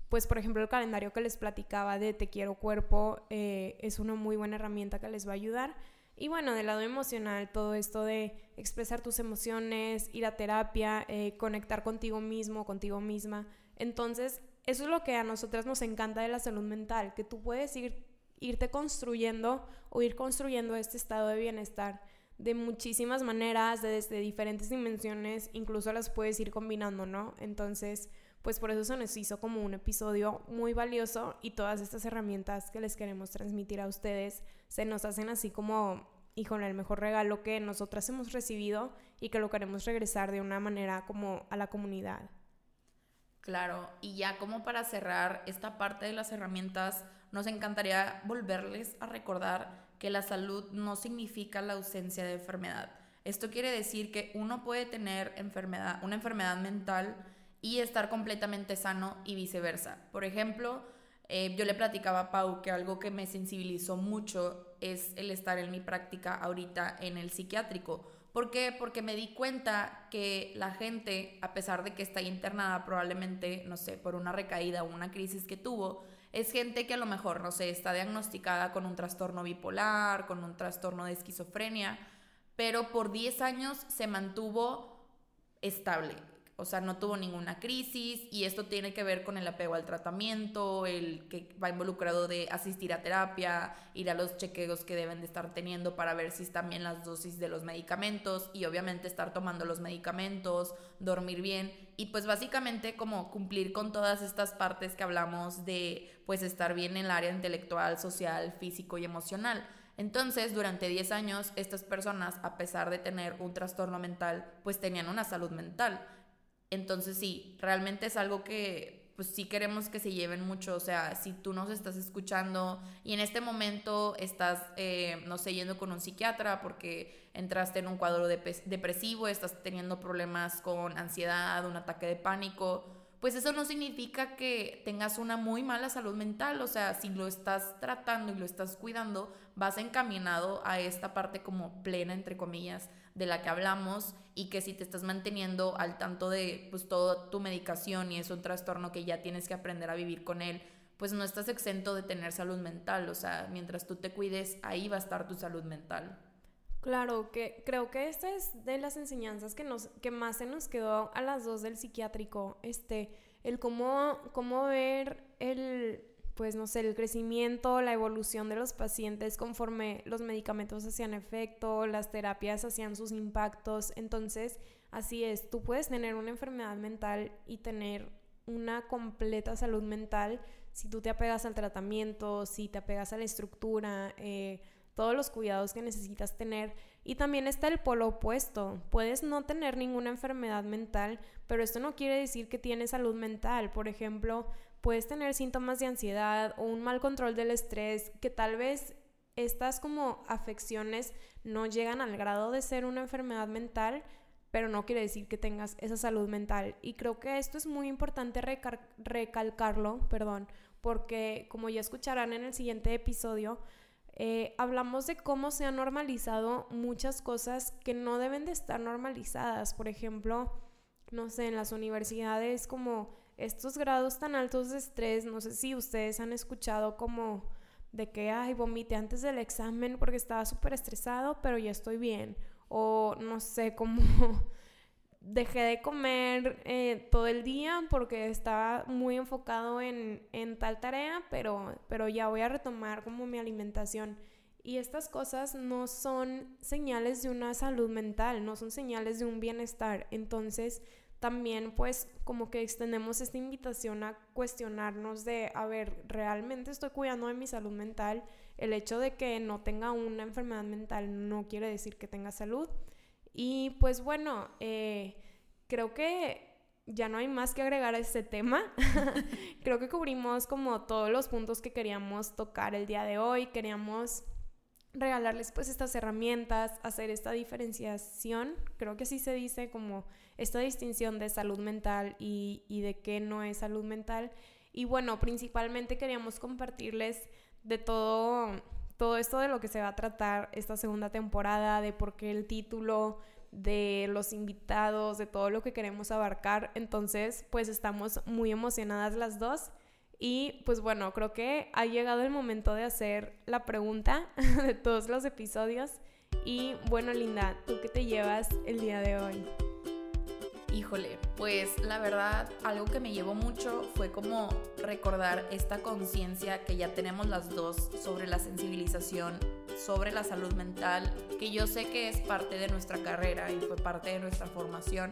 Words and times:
pues 0.09 0.27
por 0.27 0.37
ejemplo, 0.37 0.61
el 0.61 0.69
calendario 0.69 1.13
que 1.13 1.21
les 1.21 1.37
platicaba 1.37 1.97
de 1.97 2.13
Te 2.13 2.29
quiero 2.29 2.55
cuerpo 2.55 3.25
eh, 3.29 3.77
es 3.79 3.99
una 3.99 4.15
muy 4.15 4.35
buena 4.35 4.57
herramienta 4.57 4.99
que 4.99 5.09
les 5.09 5.25
va 5.25 5.31
a 5.31 5.35
ayudar. 5.35 5.75
Y 6.17 6.27
bueno, 6.27 6.53
del 6.53 6.67
lado 6.67 6.81
emocional, 6.81 7.51
todo 7.51 7.73
esto 7.73 8.03
de 8.03 8.35
expresar 8.57 9.01
tus 9.01 9.17
emociones, 9.19 10.09
ir 10.11 10.25
a 10.25 10.35
terapia, 10.35 11.05
eh, 11.07 11.35
conectar 11.37 11.81
contigo 11.83 12.21
mismo, 12.21 12.65
contigo 12.65 13.01
misma. 13.01 13.47
Entonces, 13.77 14.41
eso 14.67 14.83
es 14.83 14.89
lo 14.89 15.03
que 15.03 15.15
a 15.15 15.23
nosotras 15.23 15.65
nos 15.65 15.81
encanta 15.81 16.21
de 16.21 16.27
la 16.27 16.37
salud 16.37 16.61
mental, 16.61 17.13
que 17.15 17.23
tú 17.23 17.41
puedes 17.41 17.75
ir, 17.75 18.05
irte 18.41 18.69
construyendo 18.69 19.65
o 19.89 20.01
ir 20.01 20.15
construyendo 20.15 20.75
este 20.75 20.97
estado 20.97 21.29
de 21.29 21.39
bienestar 21.39 22.01
de 22.37 22.55
muchísimas 22.55 23.21
maneras, 23.21 23.81
desde 23.83 24.19
diferentes 24.19 24.69
dimensiones, 24.69 25.49
incluso 25.53 25.93
las 25.93 26.09
puedes 26.09 26.39
ir 26.39 26.49
combinando, 26.49 27.05
¿no? 27.05 27.35
Entonces, 27.37 28.09
pues 28.41 28.59
por 28.59 28.71
eso 28.71 28.83
se 28.83 28.97
nos 28.97 29.15
hizo 29.15 29.39
como 29.39 29.61
un 29.61 29.75
episodio 29.75 30.41
muy 30.47 30.73
valioso 30.73 31.37
y 31.43 31.51
todas 31.51 31.81
estas 31.81 32.03
herramientas 32.03 32.71
que 32.71 32.81
les 32.81 32.95
queremos 32.95 33.29
transmitir 33.29 33.79
a 33.79 33.87
ustedes 33.87 34.43
se 34.67 34.85
nos 34.85 35.05
hacen 35.05 35.29
así 35.29 35.51
como, 35.51 36.09
híjole, 36.33 36.67
el 36.67 36.73
mejor 36.73 36.99
regalo 36.99 37.43
que 37.43 37.59
nosotras 37.59 38.09
hemos 38.09 38.31
recibido 38.31 38.91
y 39.19 39.29
que 39.29 39.39
lo 39.39 39.51
queremos 39.51 39.85
regresar 39.85 40.31
de 40.31 40.41
una 40.41 40.59
manera 40.59 41.05
como 41.05 41.45
a 41.51 41.57
la 41.57 41.67
comunidad. 41.67 42.31
Claro, 43.41 43.87
y 44.01 44.17
ya 44.17 44.37
como 44.37 44.63
para 44.63 44.83
cerrar 44.83 45.43
esta 45.45 45.77
parte 45.77 46.07
de 46.07 46.13
las 46.13 46.31
herramientas, 46.31 47.05
nos 47.31 47.47
encantaría 47.47 48.21
volverles 48.25 48.95
a 48.99 49.05
recordar 49.05 49.87
que 49.99 50.09
la 50.09 50.21
salud 50.21 50.71
no 50.71 50.95
significa 50.95 51.61
la 51.61 51.73
ausencia 51.73 52.23
de 52.23 52.33
enfermedad. 52.33 52.91
Esto 53.23 53.49
quiere 53.49 53.71
decir 53.71 54.11
que 54.11 54.31
uno 54.33 54.63
puede 54.63 54.85
tener 54.85 55.33
enfermedad, 55.37 55.99
una 56.03 56.15
enfermedad 56.15 56.57
mental 56.57 57.15
y 57.61 57.79
estar 57.79 58.09
completamente 58.09 58.75
sano 58.75 59.15
y 59.25 59.35
viceversa. 59.35 59.97
Por 60.11 60.23
ejemplo, 60.23 60.81
eh, 61.29 61.55
yo 61.55 61.65
le 61.65 61.75
platicaba 61.75 62.19
a 62.19 62.31
Pau 62.31 62.61
que 62.61 62.71
algo 62.71 62.99
que 62.99 63.11
me 63.11 63.27
sensibilizó 63.27 63.95
mucho 63.95 64.75
es 64.81 65.13
el 65.15 65.29
estar 65.29 65.59
en 65.59 65.69
mi 65.69 65.79
práctica 65.79 66.33
ahorita 66.33 66.97
en 66.99 67.17
el 67.17 67.31
psiquiátrico 67.31 68.11
¿Por 68.31 68.49
qué? 68.49 68.73
Porque 68.77 69.01
me 69.01 69.15
di 69.15 69.33
cuenta 69.33 70.07
que 70.09 70.53
la 70.55 70.71
gente, 70.71 71.37
a 71.41 71.53
pesar 71.53 71.83
de 71.83 71.93
que 71.93 72.03
está 72.03 72.21
internada 72.21 72.85
probablemente, 72.85 73.63
no 73.67 73.75
sé, 73.75 73.97
por 73.97 74.15
una 74.15 74.31
recaída 74.31 74.83
o 74.83 74.93
una 74.93 75.11
crisis 75.11 75.45
que 75.45 75.57
tuvo, 75.57 76.05
es 76.31 76.51
gente 76.51 76.87
que 76.87 76.93
a 76.93 76.97
lo 76.97 77.05
mejor, 77.05 77.41
no 77.41 77.51
sé, 77.51 77.69
está 77.69 77.93
diagnosticada 77.93 78.71
con 78.71 78.85
un 78.85 78.95
trastorno 78.95 79.43
bipolar, 79.43 80.27
con 80.27 80.43
un 80.43 80.55
trastorno 80.55 81.05
de 81.05 81.13
esquizofrenia, 81.13 81.99
pero 82.55 82.91
por 82.91 83.11
10 83.11 83.41
años 83.41 83.85
se 83.89 84.07
mantuvo 84.07 85.05
estable 85.61 86.15
o 86.55 86.65
sea, 86.65 86.81
no 86.81 86.97
tuvo 86.97 87.17
ninguna 87.17 87.59
crisis 87.59 88.21
y 88.31 88.43
esto 88.43 88.65
tiene 88.65 88.93
que 88.93 89.03
ver 89.03 89.23
con 89.23 89.37
el 89.37 89.47
apego 89.47 89.73
al 89.73 89.85
tratamiento, 89.85 90.85
el 90.85 91.27
que 91.27 91.49
va 91.61 91.69
involucrado 91.69 92.27
de 92.27 92.47
asistir 92.51 92.93
a 92.93 93.01
terapia, 93.01 93.73
ir 93.93 94.09
a 94.09 94.13
los 94.13 94.37
chequeos 94.37 94.83
que 94.83 94.95
deben 94.95 95.21
de 95.21 95.25
estar 95.25 95.53
teniendo 95.53 95.95
para 95.95 96.13
ver 96.13 96.31
si 96.31 96.43
están 96.43 96.69
bien 96.69 96.83
las 96.83 97.03
dosis 97.03 97.39
de 97.39 97.49
los 97.49 97.63
medicamentos 97.63 98.49
y 98.53 98.65
obviamente 98.65 99.07
estar 99.07 99.33
tomando 99.33 99.65
los 99.65 99.79
medicamentos, 99.79 100.75
dormir 100.99 101.41
bien 101.41 101.71
y 101.97 102.07
pues 102.07 102.25
básicamente 102.25 102.95
como 102.95 103.31
cumplir 103.31 103.73
con 103.73 103.91
todas 103.91 104.21
estas 104.21 104.53
partes 104.53 104.95
que 104.95 105.03
hablamos 105.03 105.65
de 105.65 106.21
pues 106.25 106.43
estar 106.43 106.73
bien 106.73 106.97
en 106.97 107.05
el 107.05 107.11
área 107.11 107.31
intelectual, 107.31 107.99
social, 107.99 108.53
físico 108.59 108.97
y 108.97 109.05
emocional. 109.05 109.67
Entonces, 109.97 110.55
durante 110.55 110.87
10 110.87 111.11
años, 111.11 111.51
estas 111.55 111.83
personas, 111.83 112.39
a 112.43 112.57
pesar 112.57 112.89
de 112.89 112.97
tener 112.97 113.35
un 113.39 113.53
trastorno 113.53 113.99
mental, 113.99 114.51
pues 114.63 114.79
tenían 114.79 115.09
una 115.09 115.23
salud 115.23 115.51
mental. 115.51 116.03
Entonces 116.71 117.17
sí, 117.17 117.55
realmente 117.59 118.07
es 118.07 118.17
algo 118.17 118.43
que 118.43 119.01
pues 119.15 119.27
sí 119.27 119.45
queremos 119.45 119.89
que 119.89 119.99
se 119.99 120.11
lleven 120.11 120.47
mucho, 120.47 120.73
o 120.73 120.79
sea, 120.79 121.13
si 121.13 121.33
tú 121.33 121.53
nos 121.53 121.69
estás 121.69 121.95
escuchando 121.95 122.81
y 123.03 123.13
en 123.13 123.19
este 123.19 123.39
momento 123.39 124.15
estás, 124.17 124.63
eh, 124.77 125.21
no 125.27 125.37
sé, 125.37 125.53
yendo 125.53 125.77
con 125.77 125.91
un 125.91 125.99
psiquiatra 125.99 126.61
porque 126.61 127.29
entraste 127.35 127.79
en 127.79 127.87
un 127.87 127.97
cuadro 127.97 128.27
depresivo, 128.27 129.27
estás 129.27 129.61
teniendo 129.61 129.99
problemas 129.99 130.61
con 130.61 130.97
ansiedad, 130.97 131.63
un 131.67 131.75
ataque 131.75 132.07
de 132.07 132.15
pánico, 132.15 132.85
pues 133.19 133.35
eso 133.35 133.51
no 133.51 133.65
significa 133.65 134.35
que 134.35 134.81
tengas 134.83 135.19
una 135.19 135.37
muy 135.37 135.61
mala 135.61 135.89
salud 135.89 136.15
mental, 136.15 136.59
o 136.59 136.67
sea, 136.67 136.95
si 136.95 137.09
lo 137.09 137.27
estás 137.27 137.79
tratando 137.79 138.33
y 138.33 138.35
lo 138.35 138.45
estás 138.45 138.75
cuidando, 138.75 139.31
vas 139.55 139.77
encaminado 139.77 140.63
a 140.65 140.79
esta 140.79 141.13
parte 141.13 141.43
como 141.43 141.83
plena, 141.83 142.13
entre 142.13 142.35
comillas, 142.35 142.89
de 143.15 143.25
la 143.25 143.41
que 143.41 143.49
hablamos 143.49 144.15
y 144.35 144.49
que 144.49 144.61
si 144.61 144.73
te 144.73 144.83
estás 144.83 145.03
manteniendo 145.03 145.77
al 145.77 145.97
tanto 145.97 146.29
de 146.29 146.67
pues 146.69 146.87
toda 146.87 147.29
tu 147.29 147.39
medicación 147.39 148.11
y 148.11 148.19
es 148.19 148.29
un 148.29 148.41
trastorno 148.41 148.91
que 148.91 149.03
ya 149.03 149.21
tienes 149.21 149.47
que 149.47 149.53
aprender 149.53 149.89
a 149.89 149.95
vivir 149.95 150.23
con 150.23 150.41
él, 150.41 150.61
pues 150.97 151.13
no 151.13 151.23
estás 151.23 151.47
exento 151.49 151.95
de 151.95 152.03
tener 152.03 152.31
salud 152.31 152.57
mental, 152.57 153.09
o 153.09 153.15
sea, 153.15 153.49
mientras 153.51 153.87
tú 153.87 153.95
te 153.95 154.11
cuides, 154.11 154.57
ahí 154.61 154.87
va 154.87 154.97
a 154.97 154.99
estar 154.99 155.27
tu 155.27 155.33
salud 155.33 155.63
mental. 155.63 156.17
Claro, 156.81 157.31
que 157.31 157.63
creo 157.65 157.91
que 157.91 158.09
esta 158.09 158.29
es 158.31 158.65
de 158.65 158.77
las 158.77 158.97
enseñanzas 158.97 159.53
que, 159.53 159.63
nos, 159.63 159.87
que 160.01 160.11
más 160.11 160.37
se 160.37 160.45
nos 160.45 160.67
quedó 160.67 161.11
a 161.13 161.21
las 161.21 161.43
dos 161.43 161.61
del 161.61 161.77
psiquiátrico, 161.77 162.59
este, 162.63 163.11
el 163.43 163.59
cómo, 163.59 164.19
cómo 164.31 164.65
ver 164.65 165.23
el, 165.39 166.03
pues 166.41 166.55
no 166.55 166.65
sé, 166.65 166.79
el 166.79 166.95
crecimiento, 166.95 167.83
la 167.83 167.93
evolución 167.93 168.49
de 168.49 168.55
los 168.55 168.73
pacientes 168.73 169.37
conforme 169.37 170.01
los 170.05 170.21
medicamentos 170.21 170.83
hacían 170.83 171.13
efecto, 171.13 171.85
las 171.85 172.09
terapias 172.09 172.65
hacían 172.65 172.95
sus 172.95 173.11
impactos, 173.11 173.93
entonces, 173.95 174.57
así 174.89 175.23
es, 175.23 175.51
tú 175.51 175.61
puedes 175.61 175.89
tener 175.89 176.15
una 176.15 176.31
enfermedad 176.31 176.75
mental 176.77 177.31
y 177.45 177.59
tener 177.59 178.09
una 178.47 178.87
completa 178.87 179.55
salud 179.55 179.83
mental 179.83 180.41
si 180.71 180.89
tú 180.89 180.99
te 180.99 181.11
apegas 181.11 181.45
al 181.45 181.53
tratamiento, 181.53 182.47
si 182.47 182.67
te 182.67 182.79
apegas 182.79 183.13
a 183.13 183.17
la 183.17 183.25
estructura, 183.25 184.15
eh, 184.17 184.63
todos 184.95 185.15
los 185.15 185.29
cuidados 185.29 185.73
que 185.73 185.83
necesitas 185.83 186.39
tener. 186.39 186.73
Y 187.03 187.17
también 187.17 187.45
está 187.45 187.67
el 187.67 187.77
polo 187.77 188.07
opuesto. 188.07 188.81
Puedes 188.89 189.21
no 189.21 189.43
tener 189.45 189.77
ninguna 189.77 190.09
enfermedad 190.09 190.63
mental, 190.63 191.19
pero 191.45 191.61
esto 191.61 191.79
no 191.79 191.95
quiere 191.95 192.15
decir 192.15 192.49
que 192.49 192.57
tienes 192.57 192.89
salud 192.89 193.13
mental. 193.13 193.71
Por 193.71 193.87
ejemplo, 193.87 194.47
puedes 194.81 195.07
tener 195.07 195.33
síntomas 195.33 195.79
de 195.79 195.85
ansiedad 195.85 196.55
o 196.57 196.63
un 196.63 196.81
mal 196.81 196.99
control 196.99 197.35
del 197.35 197.51
estrés, 197.51 198.11
que 198.19 198.29
tal 198.29 198.57
vez 198.57 198.95
estas 199.35 199.79
como 199.79 200.23
afecciones 200.27 201.13
no 201.43 201.65
llegan 201.65 202.01
al 202.01 202.17
grado 202.17 202.51
de 202.51 202.61
ser 202.61 202.85
una 202.85 203.01
enfermedad 203.01 203.47
mental, 203.47 204.03
pero 204.51 204.67
no 204.67 204.85
quiere 204.85 205.01
decir 205.01 205.27
que 205.27 205.37
tengas 205.37 205.77
esa 205.79 205.97
salud 205.97 206.27
mental. 206.27 206.75
Y 206.81 206.95
creo 206.95 207.19
que 207.19 207.37
esto 207.37 207.57
es 207.57 207.65
muy 207.65 207.87
importante 207.87 208.41
recalcarlo, 208.97 210.09
perdón, 210.09 210.47
porque 210.81 211.47
como 211.49 211.69
ya 211.69 211.79
escucharán 211.79 212.33
en 212.33 212.43
el 212.43 212.53
siguiente 212.53 212.93
episodio, 212.93 213.59
eh, 214.13 214.53
hablamos 214.57 215.07
de 215.07 215.15
cómo 215.15 215.51
se 215.51 215.65
han 215.65 215.77
normalizado 215.77 216.67
muchas 216.69 217.21
cosas 217.21 217.73
que 217.83 217.93
no 217.93 218.17
deben 218.17 218.45
de 218.45 218.51
estar 218.51 218.79
normalizadas. 218.79 219.73
Por 219.73 219.87
ejemplo, 219.87 220.51
no 221.11 221.29
sé, 221.29 221.47
en 221.47 221.55
las 221.55 221.71
universidades 221.71 222.67
como 222.67 223.15
estos 223.37 223.77
grados 223.77 224.19
tan 224.19 224.35
altos 224.35 224.69
de 224.69 224.77
estrés, 224.77 225.25
no 225.25 225.41
sé 225.41 225.53
si 225.53 225.75
ustedes 225.75 226.19
han 226.19 226.33
escuchado 226.33 226.97
como 226.97 227.43
de 227.91 228.09
que, 228.11 228.31
ay, 228.31 228.53
vomité 228.53 228.95
antes 228.95 229.21
del 229.21 229.37
examen 229.37 229.97
porque 229.97 230.15
estaba 230.15 230.45
súper 230.45 230.73
estresado, 230.73 231.41
pero 231.41 231.57
ya 231.57 231.71
estoy 231.71 231.97
bien. 231.97 232.37
O 232.69 233.15
no 233.19 233.39
sé, 233.39 233.75
como 233.75 234.01
dejé 235.21 235.59
de 235.59 235.81
comer 235.81 236.61
eh, 236.65 237.07
todo 237.11 237.27
el 237.27 237.43
día 237.43 237.83
porque 237.89 238.29
estaba 238.29 238.85
muy 238.87 239.17
enfocado 239.17 239.79
en, 239.81 240.21
tal 240.59 240.79
tarea, 240.79 241.23
pero, 241.29 241.75
pero 241.87 242.09
ya 242.09 242.27
voy 242.27 242.41
a 242.41 242.49
retomar 242.49 243.03
como 243.03 243.25
mi 243.27 243.39
alimentación. 243.39 244.17
Y 244.63 244.77
estas 244.77 245.09
cosas 245.09 245.55
no 245.55 245.87
son 245.87 246.55
señales 246.61 247.23
de 247.23 247.31
una 247.31 247.55
salud 247.55 247.89
mental, 247.89 248.45
no 248.45 248.55
son 248.55 248.69
señales 248.69 249.17
de 249.17 249.25
un 249.25 249.39
bienestar. 249.39 250.07
Entonces, 250.11 250.83
también 251.21 251.71
pues 251.71 252.09
como 252.23 252.49
que 252.49 252.61
extendemos 252.61 253.21
esta 253.21 253.37
invitación 253.37 254.03
a 254.03 254.17
cuestionarnos 254.33 255.23
de, 255.23 255.51
a 255.53 255.67
ver, 255.67 256.03
¿realmente 256.07 256.71
estoy 256.71 256.89
cuidando 256.89 257.27
de 257.27 257.35
mi 257.35 257.45
salud 257.45 257.71
mental? 257.71 258.23
El 258.57 258.73
hecho 258.73 258.97
de 258.97 259.15
que 259.15 259.39
no 259.39 259.61
tenga 259.61 259.91
una 259.91 260.23
enfermedad 260.23 260.63
mental 260.63 261.29
no 261.29 261.47
quiere 261.47 261.69
decir 261.69 261.97
que 261.97 262.07
tenga 262.07 262.31
salud. 262.31 262.67
Y 263.33 263.77
pues 263.79 264.03
bueno, 264.03 264.49
eh, 264.59 265.15
creo 265.67 265.93
que 265.93 266.49
ya 266.87 267.07
no 267.07 267.19
hay 267.19 267.27
más 267.27 267.53
que 267.53 267.61
agregar 267.61 267.93
a 267.93 267.99
este 267.99 268.23
tema. 268.23 268.73
creo 269.63 269.77
que 269.77 269.89
cubrimos 269.89 270.47
como 270.47 270.81
todos 270.81 271.11
los 271.11 271.27
puntos 271.27 271.61
que 271.61 271.71
queríamos 271.71 272.35
tocar 272.35 272.73
el 272.73 272.87
día 272.87 273.03
de 273.03 273.19
hoy. 273.19 273.45
Queríamos 273.45 274.23
regalarles 274.93 275.51
pues 275.51 275.69
estas 275.69 275.93
herramientas, 275.93 276.73
hacer 276.81 277.11
esta 277.11 277.31
diferenciación, 277.31 278.55
creo 278.77 278.97
que 278.97 279.03
así 279.03 279.19
se 279.19 279.33
dice 279.33 279.69
como 279.69 280.05
esta 280.41 280.59
distinción 280.59 281.19
de 281.19 281.29
salud 281.29 281.59
mental 281.59 282.15
y, 282.17 282.81
de 282.81 282.99
qué 282.99 283.19
no 283.19 283.43
es 283.43 283.57
salud 283.57 283.83
mental. 283.83 284.31
Y 284.73 284.85
bueno, 284.85 285.19
principalmente 285.19 285.97
queríamos 285.97 286.39
compartirles 286.39 287.29
de 287.63 287.77
todo 287.77 288.51
todo 288.97 289.17
esto 289.17 289.39
de 289.39 289.47
lo 289.47 289.59
que 289.59 289.67
se 289.67 289.81
va 289.81 289.87
a 289.87 289.95
tratar 289.95 290.49
esta 290.51 290.77
segunda 290.77 291.09
temporada, 291.09 291.81
de 291.81 291.91
por 291.91 292.15
qué 292.15 292.29
el 292.29 292.45
título, 292.45 293.17
de 293.51 294.05
los 294.09 294.31
invitados, 294.31 295.17
de 295.17 295.25
todo 295.25 295.49
lo 295.49 295.63
que 295.63 295.73
queremos 295.73 296.11
abarcar. 296.11 296.69
Entonces, 296.75 297.43
pues 297.49 297.67
estamos 297.67 298.19
muy 298.27 298.51
emocionadas 298.51 299.15
las 299.15 299.39
dos. 299.39 299.71
Y 300.19 300.61
pues 300.65 300.81
bueno, 300.81 301.13
creo 301.13 301.33
que 301.33 301.71
ha 301.73 301.87
llegado 301.87 302.21
el 302.21 302.29
momento 302.29 302.75
de 302.75 302.83
hacer 302.83 303.33
la 303.47 303.65
pregunta 303.65 304.29
de 304.67 304.75
todos 304.75 305.09
los 305.09 305.25
episodios. 305.25 305.93
Y 306.45 306.75
bueno, 306.89 307.11
Linda, 307.11 307.57
¿tú 307.65 307.79
qué 307.81 307.89
te 307.89 308.05
llevas 308.05 308.49
el 308.67 308.79
día 308.79 309.01
de 309.01 309.17
hoy? 309.17 309.70
Híjole, 310.73 311.19
pues 311.35 311.83
la 311.83 311.99
verdad, 311.99 312.49
algo 312.63 312.85
que 312.85 313.01
me 313.01 313.11
llevó 313.11 313.35
mucho 313.35 313.83
fue 313.95 314.09
como 314.09 314.47
recordar 314.77 315.45
esta 315.51 315.79
conciencia 315.79 316.63
que 316.63 316.77
ya 316.77 316.93
tenemos 316.93 317.27
las 317.27 317.49
dos 317.49 317.89
sobre 318.01 318.25
la 318.25 318.39
sensibilización, 318.39 319.37
sobre 319.77 320.13
la 320.13 320.23
salud 320.23 320.53
mental, 320.53 321.13
que 321.39 321.51
yo 321.51 321.67
sé 321.67 321.89
que 321.89 322.07
es 322.07 322.21
parte 322.21 322.57
de 322.57 322.69
nuestra 322.69 322.97
carrera 322.99 323.51
y 323.51 323.59
fue 323.59 323.75
parte 323.75 324.11
de 324.11 324.19
nuestra 324.19 324.47
formación, 324.47 325.11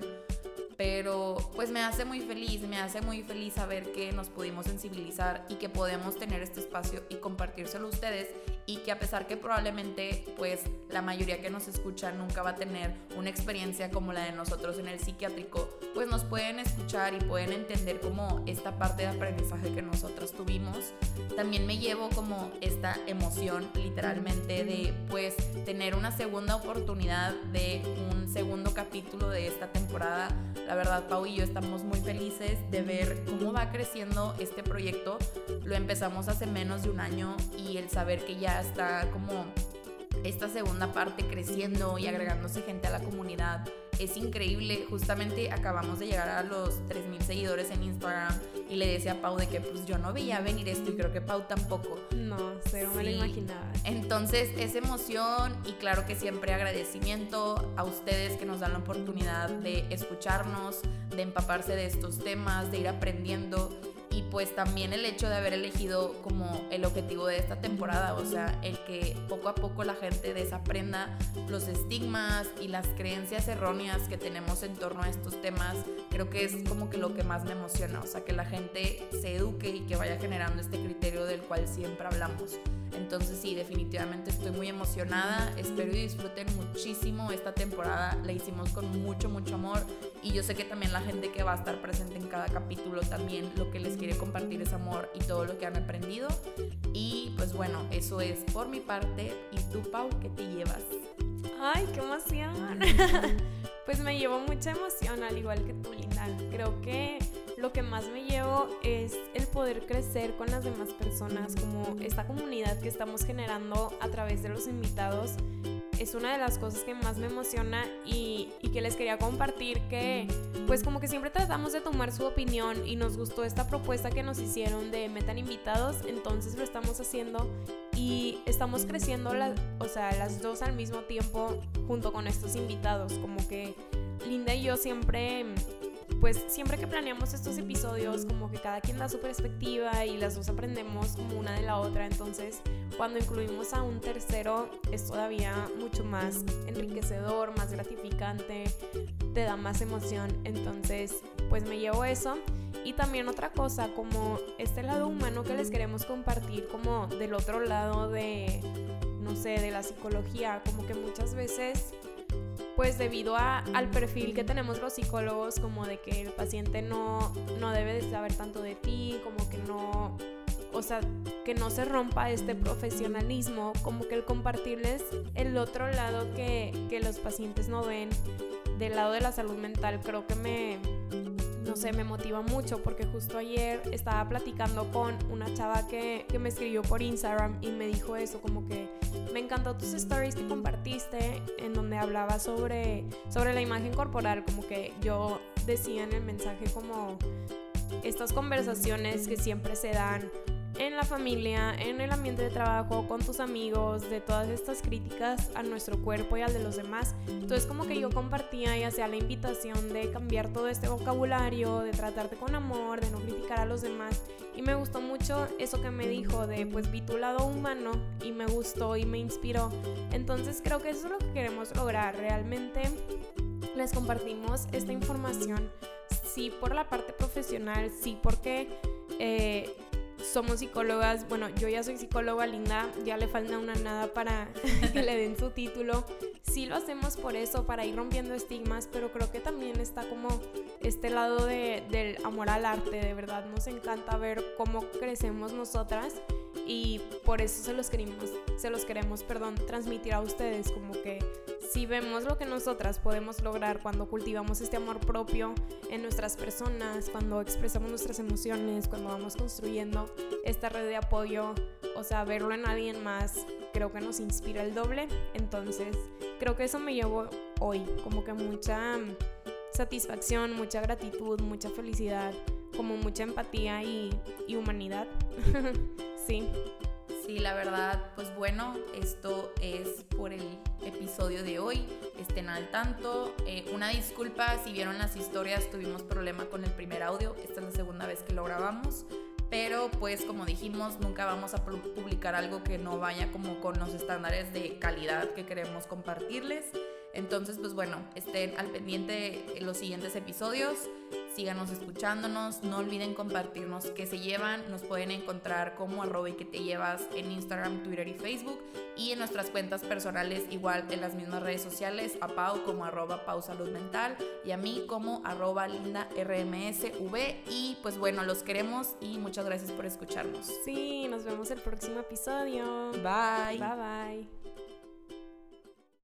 pero 0.79 1.35
pues 1.57 1.71
me 1.71 1.81
hace 1.81 2.05
muy 2.05 2.21
feliz, 2.21 2.61
me 2.61 2.79
hace 2.79 3.01
muy 3.01 3.21
feliz 3.21 3.55
saber 3.55 3.91
que 3.91 4.13
nos 4.13 4.29
pudimos 4.29 4.65
sensibilizar 4.65 5.45
y 5.49 5.55
que 5.55 5.67
podemos 5.67 6.15
tener 6.15 6.41
este 6.41 6.61
espacio 6.61 7.03
y 7.09 7.15
compartírselo 7.15 7.87
a 7.87 7.89
ustedes 7.89 8.29
y 8.65 8.77
que 8.77 8.93
a 8.93 8.97
pesar 8.97 9.27
que 9.27 9.35
probablemente 9.35 10.23
pues 10.37 10.61
la 10.89 11.01
mayoría 11.01 11.41
que 11.41 11.49
nos 11.49 11.67
escucha 11.67 12.13
nunca 12.13 12.43
va 12.43 12.51
a 12.51 12.55
tener 12.55 12.93
una 13.17 13.29
experiencia 13.29 13.91
como 13.91 14.13
la 14.13 14.23
de 14.23 14.31
nosotros 14.31 14.79
en 14.79 14.87
el 14.87 15.01
psiquiátrico, 15.01 15.69
pues 15.93 16.07
nos 16.07 16.23
pueden 16.23 16.59
escuchar 16.59 17.13
y 17.13 17.17
pueden 17.25 17.51
entender 17.51 17.99
como 17.99 18.41
esta 18.45 18.77
parte 18.77 19.01
de 19.01 19.09
aprendizaje 19.09 19.73
que 19.73 19.81
nosotros 19.81 20.31
tuvimos. 20.31 20.93
También 21.35 21.67
me 21.67 21.77
llevo 21.77 22.09
como 22.09 22.51
esta 22.61 22.95
emoción 23.05 23.67
literalmente 23.73 24.63
de 24.63 24.93
pues 25.09 25.35
tener 25.65 25.93
una 25.93 26.15
segunda 26.15 26.55
oportunidad 26.55 27.33
de 27.51 27.81
un 28.11 28.31
segundo 28.31 28.73
capítulo 28.73 29.29
de 29.29 29.47
esta 29.47 29.71
temporada 29.71 30.29
la 30.69 30.75
verdad, 30.75 31.07
Pau 31.07 31.25
y 31.25 31.35
yo 31.35 31.43
estamos 31.43 31.83
muy 31.83 31.99
felices 31.99 32.59
de 32.69 32.83
ver 32.83 33.23
cómo 33.25 33.51
va 33.51 33.71
creciendo 33.71 34.35
este 34.37 34.61
proyecto. 34.61 35.17
Lo 35.63 35.73
empezamos 35.73 36.27
hace 36.27 36.45
menos 36.45 36.83
de 36.83 36.91
un 36.91 36.99
año 36.99 37.35
y 37.57 37.77
el 37.77 37.89
saber 37.89 38.23
que 38.23 38.35
ya 38.35 38.61
está 38.61 39.09
como 39.09 39.45
esta 40.23 40.47
segunda 40.47 40.93
parte 40.93 41.25
creciendo 41.25 41.97
y 41.97 42.05
agregándose 42.05 42.61
gente 42.61 42.87
a 42.87 42.91
la 42.91 42.99
comunidad 42.99 43.65
es 43.99 44.17
increíble. 44.17 44.85
Justamente 44.89 45.51
acabamos 45.51 45.99
de 45.99 46.07
llegar 46.07 46.29
a 46.29 46.43
los 46.43 46.81
3.000 46.87 47.21
seguidores 47.21 47.69
en 47.71 47.83
Instagram 47.83 48.33
y 48.69 48.75
le 48.75 48.87
decía 48.87 49.13
a 49.13 49.21
Pau 49.21 49.37
de 49.37 49.47
que 49.47 49.61
pues 49.61 49.85
yo 49.85 49.97
no 49.97 50.13
veía 50.13 50.39
venir 50.39 50.69
esto 50.69 50.91
y 50.91 50.95
creo 50.95 51.11
que 51.11 51.21
Pau 51.21 51.43
tampoco. 51.47 51.99
No, 52.15 52.53
cero 52.65 52.91
me 52.95 53.03
lo 53.03 53.09
imaginaba. 53.09 53.71
Entonces 53.83 54.49
es 54.57 54.75
emoción 54.75 55.55
y 55.65 55.73
claro 55.73 56.05
que 56.05 56.15
siempre 56.15 56.53
agradecimiento 56.53 57.73
a 57.75 57.83
ustedes 57.83 58.37
que 58.37 58.45
nos 58.45 58.61
dan 58.61 58.73
la 58.73 58.79
oportunidad 58.79 59.49
de 59.49 59.85
escucharnos, 59.89 60.79
de 61.09 61.21
empaparse 61.21 61.75
de 61.75 61.85
estos 61.85 62.19
temas, 62.19 62.71
de 62.71 62.79
ir 62.79 62.87
aprendiendo 62.87 63.69
y 64.11 64.23
pues 64.23 64.55
también 64.55 64.93
el 64.93 65.05
hecho 65.05 65.29
de 65.29 65.35
haber 65.35 65.53
elegido 65.53 66.13
como 66.21 66.67
el 66.71 66.85
objetivo 66.85 67.27
de 67.27 67.37
esta 67.37 67.61
temporada, 67.61 68.15
o 68.15 68.25
sea, 68.25 68.59
el 68.63 68.77
que 68.85 69.15
poco 69.27 69.49
a 69.49 69.55
poco 69.55 69.83
la 69.83 69.95
gente 69.95 70.33
desaprenda 70.33 71.17
los 71.47 71.67
estigmas 71.67 72.47
y 72.61 72.67
las 72.67 72.87
creencias 72.87 73.47
erróneas 73.47 74.07
que 74.07 74.17
tenemos 74.17 74.63
en 74.63 74.75
torno 74.75 75.03
a 75.03 75.09
estos 75.09 75.41
temas, 75.41 75.75
creo 76.09 76.29
que 76.29 76.43
es 76.43 76.55
como 76.67 76.89
que 76.89 76.97
lo 76.97 77.13
que 77.13 77.23
más 77.23 77.45
me 77.45 77.51
emociona, 77.51 77.99
o 78.01 78.07
sea, 78.07 78.23
que 78.23 78.33
la 78.33 78.45
gente 78.45 79.07
se 79.11 79.35
eduque 79.35 79.69
y 79.69 79.81
que 79.81 79.95
vaya 79.95 80.17
generando 80.17 80.61
este 80.61 80.81
criterio 80.81 81.25
del 81.25 81.41
cual 81.41 81.67
siempre 81.67 82.05
hablamos. 82.07 82.59
Entonces 82.93 83.39
sí, 83.41 83.55
definitivamente 83.55 84.29
estoy 84.29 84.51
muy 84.51 84.67
emocionada. 84.67 85.53
Espero 85.57 85.91
y 85.91 86.01
disfruten 86.01 86.47
muchísimo 86.55 87.31
esta 87.31 87.53
temporada. 87.53 88.17
La 88.23 88.31
hicimos 88.31 88.69
con 88.69 89.01
mucho, 89.01 89.29
mucho 89.29 89.55
amor. 89.55 89.85
Y 90.21 90.31
yo 90.31 90.43
sé 90.43 90.55
que 90.55 90.63
también 90.63 90.93
la 90.93 91.01
gente 91.01 91.31
que 91.31 91.43
va 91.43 91.53
a 91.53 91.55
estar 91.55 91.81
presente 91.81 92.17
en 92.17 92.27
cada 92.27 92.47
capítulo 92.47 93.01
también 93.01 93.51
lo 93.55 93.71
que 93.71 93.79
les 93.79 93.97
quiere 93.97 94.17
compartir 94.17 94.61
es 94.61 94.73
amor 94.73 95.11
y 95.13 95.19
todo 95.19 95.45
lo 95.45 95.57
que 95.57 95.65
han 95.65 95.77
aprendido. 95.77 96.27
Y 96.93 97.33
pues 97.37 97.53
bueno, 97.53 97.85
eso 97.91 98.21
es 98.21 98.39
por 98.51 98.67
mi 98.67 98.79
parte. 98.79 99.33
¿Y 99.51 99.57
tú, 99.71 99.81
Pau, 99.89 100.09
qué 100.21 100.29
te 100.29 100.47
llevas? 100.47 100.83
¡Ay, 101.61 101.87
qué 101.93 101.99
emoción! 101.99 102.79
pues 103.85 103.99
me 103.99 104.17
llevo 104.17 104.39
mucha 104.39 104.71
emoción, 104.71 105.23
al 105.23 105.37
igual 105.37 105.63
que 105.65 105.73
tú, 105.73 105.93
Linda. 105.93 106.27
Creo 106.51 106.81
que 106.81 107.19
lo 107.59 107.73
que 107.73 107.81
más 107.81 108.07
me 108.09 108.23
llevo 108.23 108.67
es 108.83 109.17
el 109.33 109.45
poder 109.47 109.85
crecer 109.85 110.35
con 110.35 110.49
las 110.49 110.63
demás 110.63 110.93
personas, 110.93 111.55
como 111.55 111.95
esta 112.01 112.25
comunidad 112.25 112.79
que 112.79 112.87
estamos 112.87 113.25
generando 113.25 113.91
a 113.99 114.07
través 114.09 114.41
de 114.43 114.49
los 114.49 114.67
invitados. 114.67 115.33
Es 115.99 116.15
una 116.15 116.31
de 116.31 116.37
las 116.37 116.57
cosas 116.57 116.83
que 116.83 116.93
más 116.93 117.17
me 117.17 117.27
emociona 117.27 117.85
y, 118.05 118.49
y 118.61 118.69
que 118.69 118.79
les 118.79 118.95
quería 118.95 119.17
compartir 119.17 119.81
que 119.89 120.27
pues 120.65 120.81
como 120.81 121.01
que 121.01 121.09
siempre 121.09 121.29
tratamos 121.29 121.73
de 121.73 121.81
tomar 121.81 122.13
su 122.13 122.25
opinión 122.25 122.87
y 122.87 122.95
nos 122.95 123.17
gustó 123.17 123.43
esta 123.43 123.67
propuesta 123.67 124.09
que 124.09 124.23
nos 124.23 124.39
hicieron 124.39 124.91
de 124.91 125.09
metan 125.09 125.37
invitados, 125.37 125.97
entonces 126.07 126.55
lo 126.55 126.63
estamos 126.63 127.01
haciendo 127.01 127.49
y 127.97 128.39
estamos 128.45 128.85
creciendo 128.85 129.31
o 129.79 129.85
sea, 129.85 130.13
las 130.13 130.41
dos 130.41 130.61
al 130.61 130.73
mismo 130.73 130.99
tiempo 130.99 131.59
junto 131.87 132.13
con 132.13 132.27
estos 132.27 132.55
invitados, 132.55 133.13
como 133.15 133.45
que 133.49 133.75
Linda 134.25 134.53
y 134.53 134.63
yo 134.63 134.77
siempre 134.77 135.45
pues 136.19 136.43
siempre 136.47 136.77
que 136.77 136.87
planeamos 136.87 137.33
estos 137.33 137.57
episodios, 137.57 138.25
como 138.25 138.51
que 138.51 138.57
cada 138.57 138.81
quien 138.81 138.97
da 138.97 139.07
su 139.07 139.19
perspectiva 139.19 140.05
y 140.05 140.17
las 140.17 140.35
dos 140.35 140.49
aprendemos 140.49 141.15
como 141.15 141.39
una 141.39 141.53
de 141.53 141.61
la 141.61 141.77
otra. 141.77 142.05
Entonces, 142.05 142.61
cuando 142.97 143.19
incluimos 143.19 143.73
a 143.73 143.83
un 143.83 144.01
tercero, 144.01 144.69
es 144.91 145.05
todavía 145.05 145.53
mucho 145.79 146.03
más 146.03 146.43
enriquecedor, 146.67 147.57
más 147.57 147.71
gratificante, 147.71 148.65
te 149.33 149.41
da 149.43 149.55
más 149.55 149.81
emoción. 149.81 150.29
Entonces, 150.43 151.15
pues 151.49 151.63
me 151.63 151.79
llevo 151.79 152.03
eso. 152.03 152.37
Y 152.83 152.93
también 152.93 153.27
otra 153.27 153.51
cosa, 153.51 153.89
como 153.95 154.39
este 154.57 154.83
lado 154.83 155.07
humano 155.07 155.43
que 155.43 155.53
les 155.53 155.69
queremos 155.69 156.05
compartir, 156.05 156.67
como 156.67 157.07
del 157.07 157.33
otro 157.33 157.59
lado 157.59 158.09
de, 158.09 158.61
no 159.21 159.35
sé, 159.35 159.59
de 159.59 159.71
la 159.71 159.83
psicología, 159.83 160.61
como 160.65 160.85
que 160.85 160.93
muchas 160.93 161.33
veces 161.33 161.93
pues 162.75 162.97
debido 162.97 163.35
a, 163.35 163.59
al 163.73 163.89
perfil 163.89 164.33
que 164.33 164.43
tenemos 164.43 164.79
los 164.81 164.93
psicólogos, 164.93 165.59
como 165.59 165.85
de 165.85 165.99
que 165.99 166.21
el 166.21 166.31
paciente 166.31 166.81
no, 166.81 167.33
no 167.59 167.71
debe 167.71 167.93
de 167.93 168.09
saber 168.09 168.33
tanto 168.33 168.61
de 168.61 168.75
ti, 168.75 169.19
como 169.23 169.49
que 169.49 169.57
no, 169.59 170.17
o 170.71 170.81
sea, 170.81 171.01
que 171.45 171.53
no 171.55 171.69
se 171.69 171.85
rompa 171.85 172.29
este 172.31 172.55
profesionalismo, 172.55 173.73
como 173.81 174.07
que 174.07 174.15
el 174.15 174.25
compartirles 174.25 175.03
el 175.35 175.57
otro 175.57 175.91
lado 175.91 176.33
que, 176.35 176.71
que 176.89 176.99
los 176.99 177.19
pacientes 177.19 177.69
no 177.69 177.83
ven, 177.83 178.09
del 178.77 178.95
lado 178.95 179.11
de 179.11 179.21
la 179.21 179.31
salud 179.31 179.57
mental, 179.57 179.99
creo 180.01 180.25
que 180.25 180.35
me, 180.35 180.77
no 181.65 181.75
sé, 181.75 181.91
me 181.91 182.03
motiva 182.03 182.41
mucho 182.41 182.81
porque 182.81 183.05
justo 183.05 183.37
ayer 183.37 183.81
estaba 183.91 184.27
platicando 184.27 184.89
con 184.91 185.15
una 185.29 185.53
chava 185.53 185.87
que, 185.87 186.25
que, 186.29 186.39
me 186.39 186.49
escribió 186.49 186.81
por 186.81 187.01
Instagram 187.01 187.57
y 187.61 187.71
me 187.71 187.87
dijo 187.87 188.15
eso, 188.15 188.41
como 188.41 188.67
que 188.67 188.87
me 189.33 189.39
encantó 189.39 189.75
tus 189.75 189.93
stories 189.93 190.35
que 190.35 190.47
compartiste 190.47 191.41
en 191.57 191.73
donde 191.73 191.97
hablaba 191.97 192.39
sobre, 192.39 193.05
sobre 193.29 193.53
la 193.53 193.61
imagen 193.61 193.93
corporal, 193.93 194.43
como 194.43 194.65
que 194.67 194.93
yo 195.01 195.39
decía 195.65 196.03
en 196.03 196.13
el 196.13 196.23
mensaje 196.23 196.65
como 196.73 197.17
estas 198.03 198.33
conversaciones 198.33 199.27
que 199.27 199.37
siempre 199.37 199.75
se 199.75 199.91
dan 199.91 200.29
en 200.79 200.95
la 200.95 201.03
familia, 201.03 201.75
en 201.77 201.99
el 201.99 202.11
ambiente 202.11 202.41
de 202.41 202.49
trabajo, 202.49 203.05
con 203.07 203.21
tus 203.21 203.41
amigos, 203.41 204.09
de 204.09 204.21
todas 204.21 204.47
estas 204.49 204.81
críticas 204.81 205.51
a 205.53 205.61
nuestro 205.61 206.01
cuerpo 206.01 206.37
y 206.37 206.41
al 206.41 206.53
de 206.53 206.63
los 206.63 206.77
demás. 206.77 207.15
Entonces 207.27 207.65
como 207.65 207.85
que 207.85 207.99
yo 207.99 208.09
compartía 208.09 208.77
y 208.77 208.83
hacía 208.83 209.07
la 209.09 209.17
invitación 209.17 209.91
de 209.91 210.09
cambiar 210.11 210.51
todo 210.53 210.69
este 210.69 210.87
vocabulario, 210.87 211.79
de 211.79 211.91
tratarte 211.91 212.37
con 212.37 212.55
amor, 212.55 213.01
de 213.01 213.11
no 213.11 213.19
criticar 213.19 213.59
a 213.59 213.65
los 213.65 213.81
demás. 213.81 214.23
Y 214.55 214.61
me 214.61 214.73
gustó 214.73 215.01
mucho 215.01 215.47
eso 215.59 215.81
que 215.81 215.91
me 215.91 216.07
dijo 216.07 216.47
de 216.47 216.65
pues 216.65 216.89
vi 216.89 217.01
tu 217.01 217.17
lado 217.17 217.45
humano 217.45 217.91
y 218.23 218.31
me 218.31 218.45
gustó 218.45 218.95
y 218.95 219.05
me 219.05 219.17
inspiró. 219.17 219.71
Entonces 220.11 220.61
creo 220.63 220.81
que 220.81 220.91
eso 220.91 221.07
es 221.07 221.11
lo 221.11 221.17
que 221.17 221.31
queremos 221.33 221.75
lograr. 221.75 222.15
Realmente 222.15 222.83
les 223.75 223.91
compartimos 223.91 224.67
esta 224.71 224.93
información, 224.93 225.69
sí 226.23 226.53
por 226.57 226.73
la 226.73 226.87
parte 226.87 227.11
profesional, 227.11 227.91
sí 227.91 228.17
porque... 228.21 228.69
Eh, 229.19 229.75
somos 230.23 230.59
psicólogas, 230.59 231.27
bueno, 231.29 231.49
yo 231.49 231.67
ya 231.67 231.83
soy 231.83 231.97
psicóloga 231.97 232.45
linda, 232.45 232.89
ya 233.05 233.17
le 233.17 233.27
falta 233.27 233.57
una 233.57 233.75
nada 233.75 234.13
para 234.13 234.49
que 234.93 235.03
le 235.03 235.15
den 235.15 235.37
su 235.37 235.51
título. 235.51 236.05
Sí 236.43 236.65
lo 236.65 236.75
hacemos 236.75 237.17
por 237.17 237.35
eso, 237.35 237.65
para 237.65 237.85
ir 237.85 237.95
rompiendo 237.95 238.33
estigmas, 238.33 238.87
pero 238.91 239.11
creo 239.11 239.31
que 239.31 239.39
también 239.39 239.79
está 239.79 240.07
como 240.07 240.27
este 240.81 241.09
lado 241.09 241.45
de, 241.45 241.83
del 241.89 242.17
amor 242.25 242.49
al 242.49 242.65
arte, 242.65 242.97
de 242.97 243.13
verdad 243.13 243.45
nos 243.45 243.67
encanta 243.67 244.17
ver 244.17 244.43
cómo 244.57 244.81
crecemos 244.99 245.53
nosotras 245.53 246.15
y 246.65 246.99
por 247.25 247.41
eso 247.41 247.63
se 247.63 247.73
los 247.73 247.89
queremos, 247.89 248.31
se 248.57 248.69
los 248.69 248.85
queremos, 248.85 249.23
perdón, 249.23 249.55
transmitir 249.55 250.13
a 250.13 250.21
ustedes 250.21 250.71
como 250.71 250.93
que 250.93 251.19
si 251.71 251.85
vemos 251.85 252.23
lo 252.23 252.37
que 252.37 252.45
nosotras 252.45 252.97
podemos 252.97 253.43
lograr 253.43 253.79
cuando 253.81 254.07
cultivamos 254.07 254.59
este 254.59 254.77
amor 254.77 254.99
propio 254.99 255.53
en 255.91 256.01
nuestras 256.01 256.35
personas, 256.35 257.09
cuando 257.11 257.41
expresamos 257.41 257.89
nuestras 257.89 258.17
emociones, 258.17 258.87
cuando 258.87 259.09
vamos 259.09 259.35
construyendo 259.35 260.11
esta 260.43 260.69
red 260.69 260.87
de 260.87 260.95
apoyo, 260.95 261.53
o 261.95 262.03
sea, 262.03 262.23
verlo 262.23 262.53
en 262.55 262.65
alguien 262.65 263.03
más, 263.03 263.45
creo 263.71 263.91
que 263.91 264.01
nos 264.01 264.19
inspira 264.19 264.63
el 264.63 264.73
doble. 264.73 265.07
Entonces, 265.35 265.95
creo 266.39 266.55
que 266.55 266.63
eso 266.63 266.79
me 266.79 266.95
llevó 266.95 267.29
hoy, 267.59 267.85
como 268.03 268.23
que 268.23 268.33
mucha 268.33 268.97
satisfacción, 269.71 270.53
mucha 270.55 270.81
gratitud, 270.81 271.39
mucha 271.41 271.69
felicidad, 271.69 272.33
como 272.75 272.97
mucha 272.97 273.23
empatía 273.23 273.83
y, 273.83 274.09
y 274.47 274.55
humanidad. 274.55 275.05
sí. 276.27 276.49
Sí, 277.29 277.37
la 277.37 277.53
verdad, 277.53 278.09
pues 278.15 278.35
bueno, 278.35 278.75
esto 278.99 279.53
es 279.61 280.03
por 280.17 280.33
el 280.33 280.57
episodio 280.83 281.43
de 281.43 281.59
hoy. 281.59 281.85
Estén 282.17 282.49
al 282.49 282.71
tanto. 282.71 283.35
Eh, 283.45 283.69
una 283.71 283.89
disculpa 283.89 284.57
si 284.63 284.73
vieron 284.73 284.97
las 284.97 285.15
historias, 285.15 285.69
tuvimos 285.69 286.01
problema 286.01 286.45
con 286.45 286.63
el 286.63 286.71
primer 286.71 287.03
audio. 287.03 287.35
Esta 287.35 287.59
es 287.59 287.67
la 287.67 287.71
segunda 287.71 288.07
vez 288.07 288.23
que 288.23 288.33
lo 288.33 288.45
grabamos. 288.45 289.05
Pero 289.51 289.91
pues 289.99 290.25
como 290.25 290.47
dijimos, 290.47 290.99
nunca 291.01 291.27
vamos 291.27 291.53
a 291.53 291.63
publicar 291.63 292.33
algo 292.33 292.63
que 292.63 292.79
no 292.79 292.97
vaya 292.97 293.31
como 293.31 293.59
con 293.59 293.77
los 293.77 293.93
estándares 293.93 294.51
de 294.51 294.79
calidad 294.79 295.29
que 295.35 295.45
queremos 295.45 295.85
compartirles. 295.85 296.65
Entonces, 297.13 297.57
pues 297.59 297.73
bueno, 297.73 297.97
estén 298.15 298.57
al 298.57 298.67
pendiente 298.67 299.43
los 299.61 299.77
siguientes 299.77 300.15
episodios 300.15 300.89
síganos 301.39 301.71
escuchándonos, 301.71 302.63
no 302.63 302.79
olviden 302.79 303.13
compartirnos 303.13 303.85
qué 303.91 304.05
se 304.05 304.19
llevan, 304.19 304.69
nos 304.69 304.81
pueden 304.81 305.09
encontrar 305.09 305.75
como 305.75 306.03
arroba 306.03 306.29
y 306.29 306.33
que 306.33 306.43
te 306.43 306.59
llevas 306.59 307.07
en 307.15 307.31
Instagram, 307.31 307.81
Twitter 307.83 308.09
y 308.09 308.13
Facebook 308.13 308.59
y 308.97 309.11
en 309.11 309.19
nuestras 309.19 309.49
cuentas 309.49 309.81
personales 309.81 310.43
igual 310.49 310.85
en 310.89 310.99
las 310.99 311.13
mismas 311.15 311.41
redes 311.41 311.61
sociales, 311.61 312.17
a 312.19 312.27
Pau 312.27 312.63
como 312.63 312.83
arroba 312.83 313.23
Pau 313.25 313.41
Salud 313.41 313.69
Mental 313.69 314.17
y 314.43 314.51
a 314.51 314.57
mí 314.57 314.83
como 314.87 315.21
arroba 315.23 315.65
Linda 315.69 316.09
RMSV 316.13 317.15
y 317.49 317.77
pues 317.81 317.97
bueno, 317.97 318.23
los 318.23 318.43
queremos 318.43 318.95
y 318.99 319.17
muchas 319.17 319.45
gracias 319.45 319.71
por 319.71 319.85
escucharnos. 319.85 320.51
Sí, 320.65 321.07
nos 321.09 321.23
vemos 321.23 321.51
el 321.51 321.61
próximo 321.61 322.01
episodio. 322.01 322.91
Bye. 322.91 323.59
Bye 323.59 324.27
bye. 324.27 324.68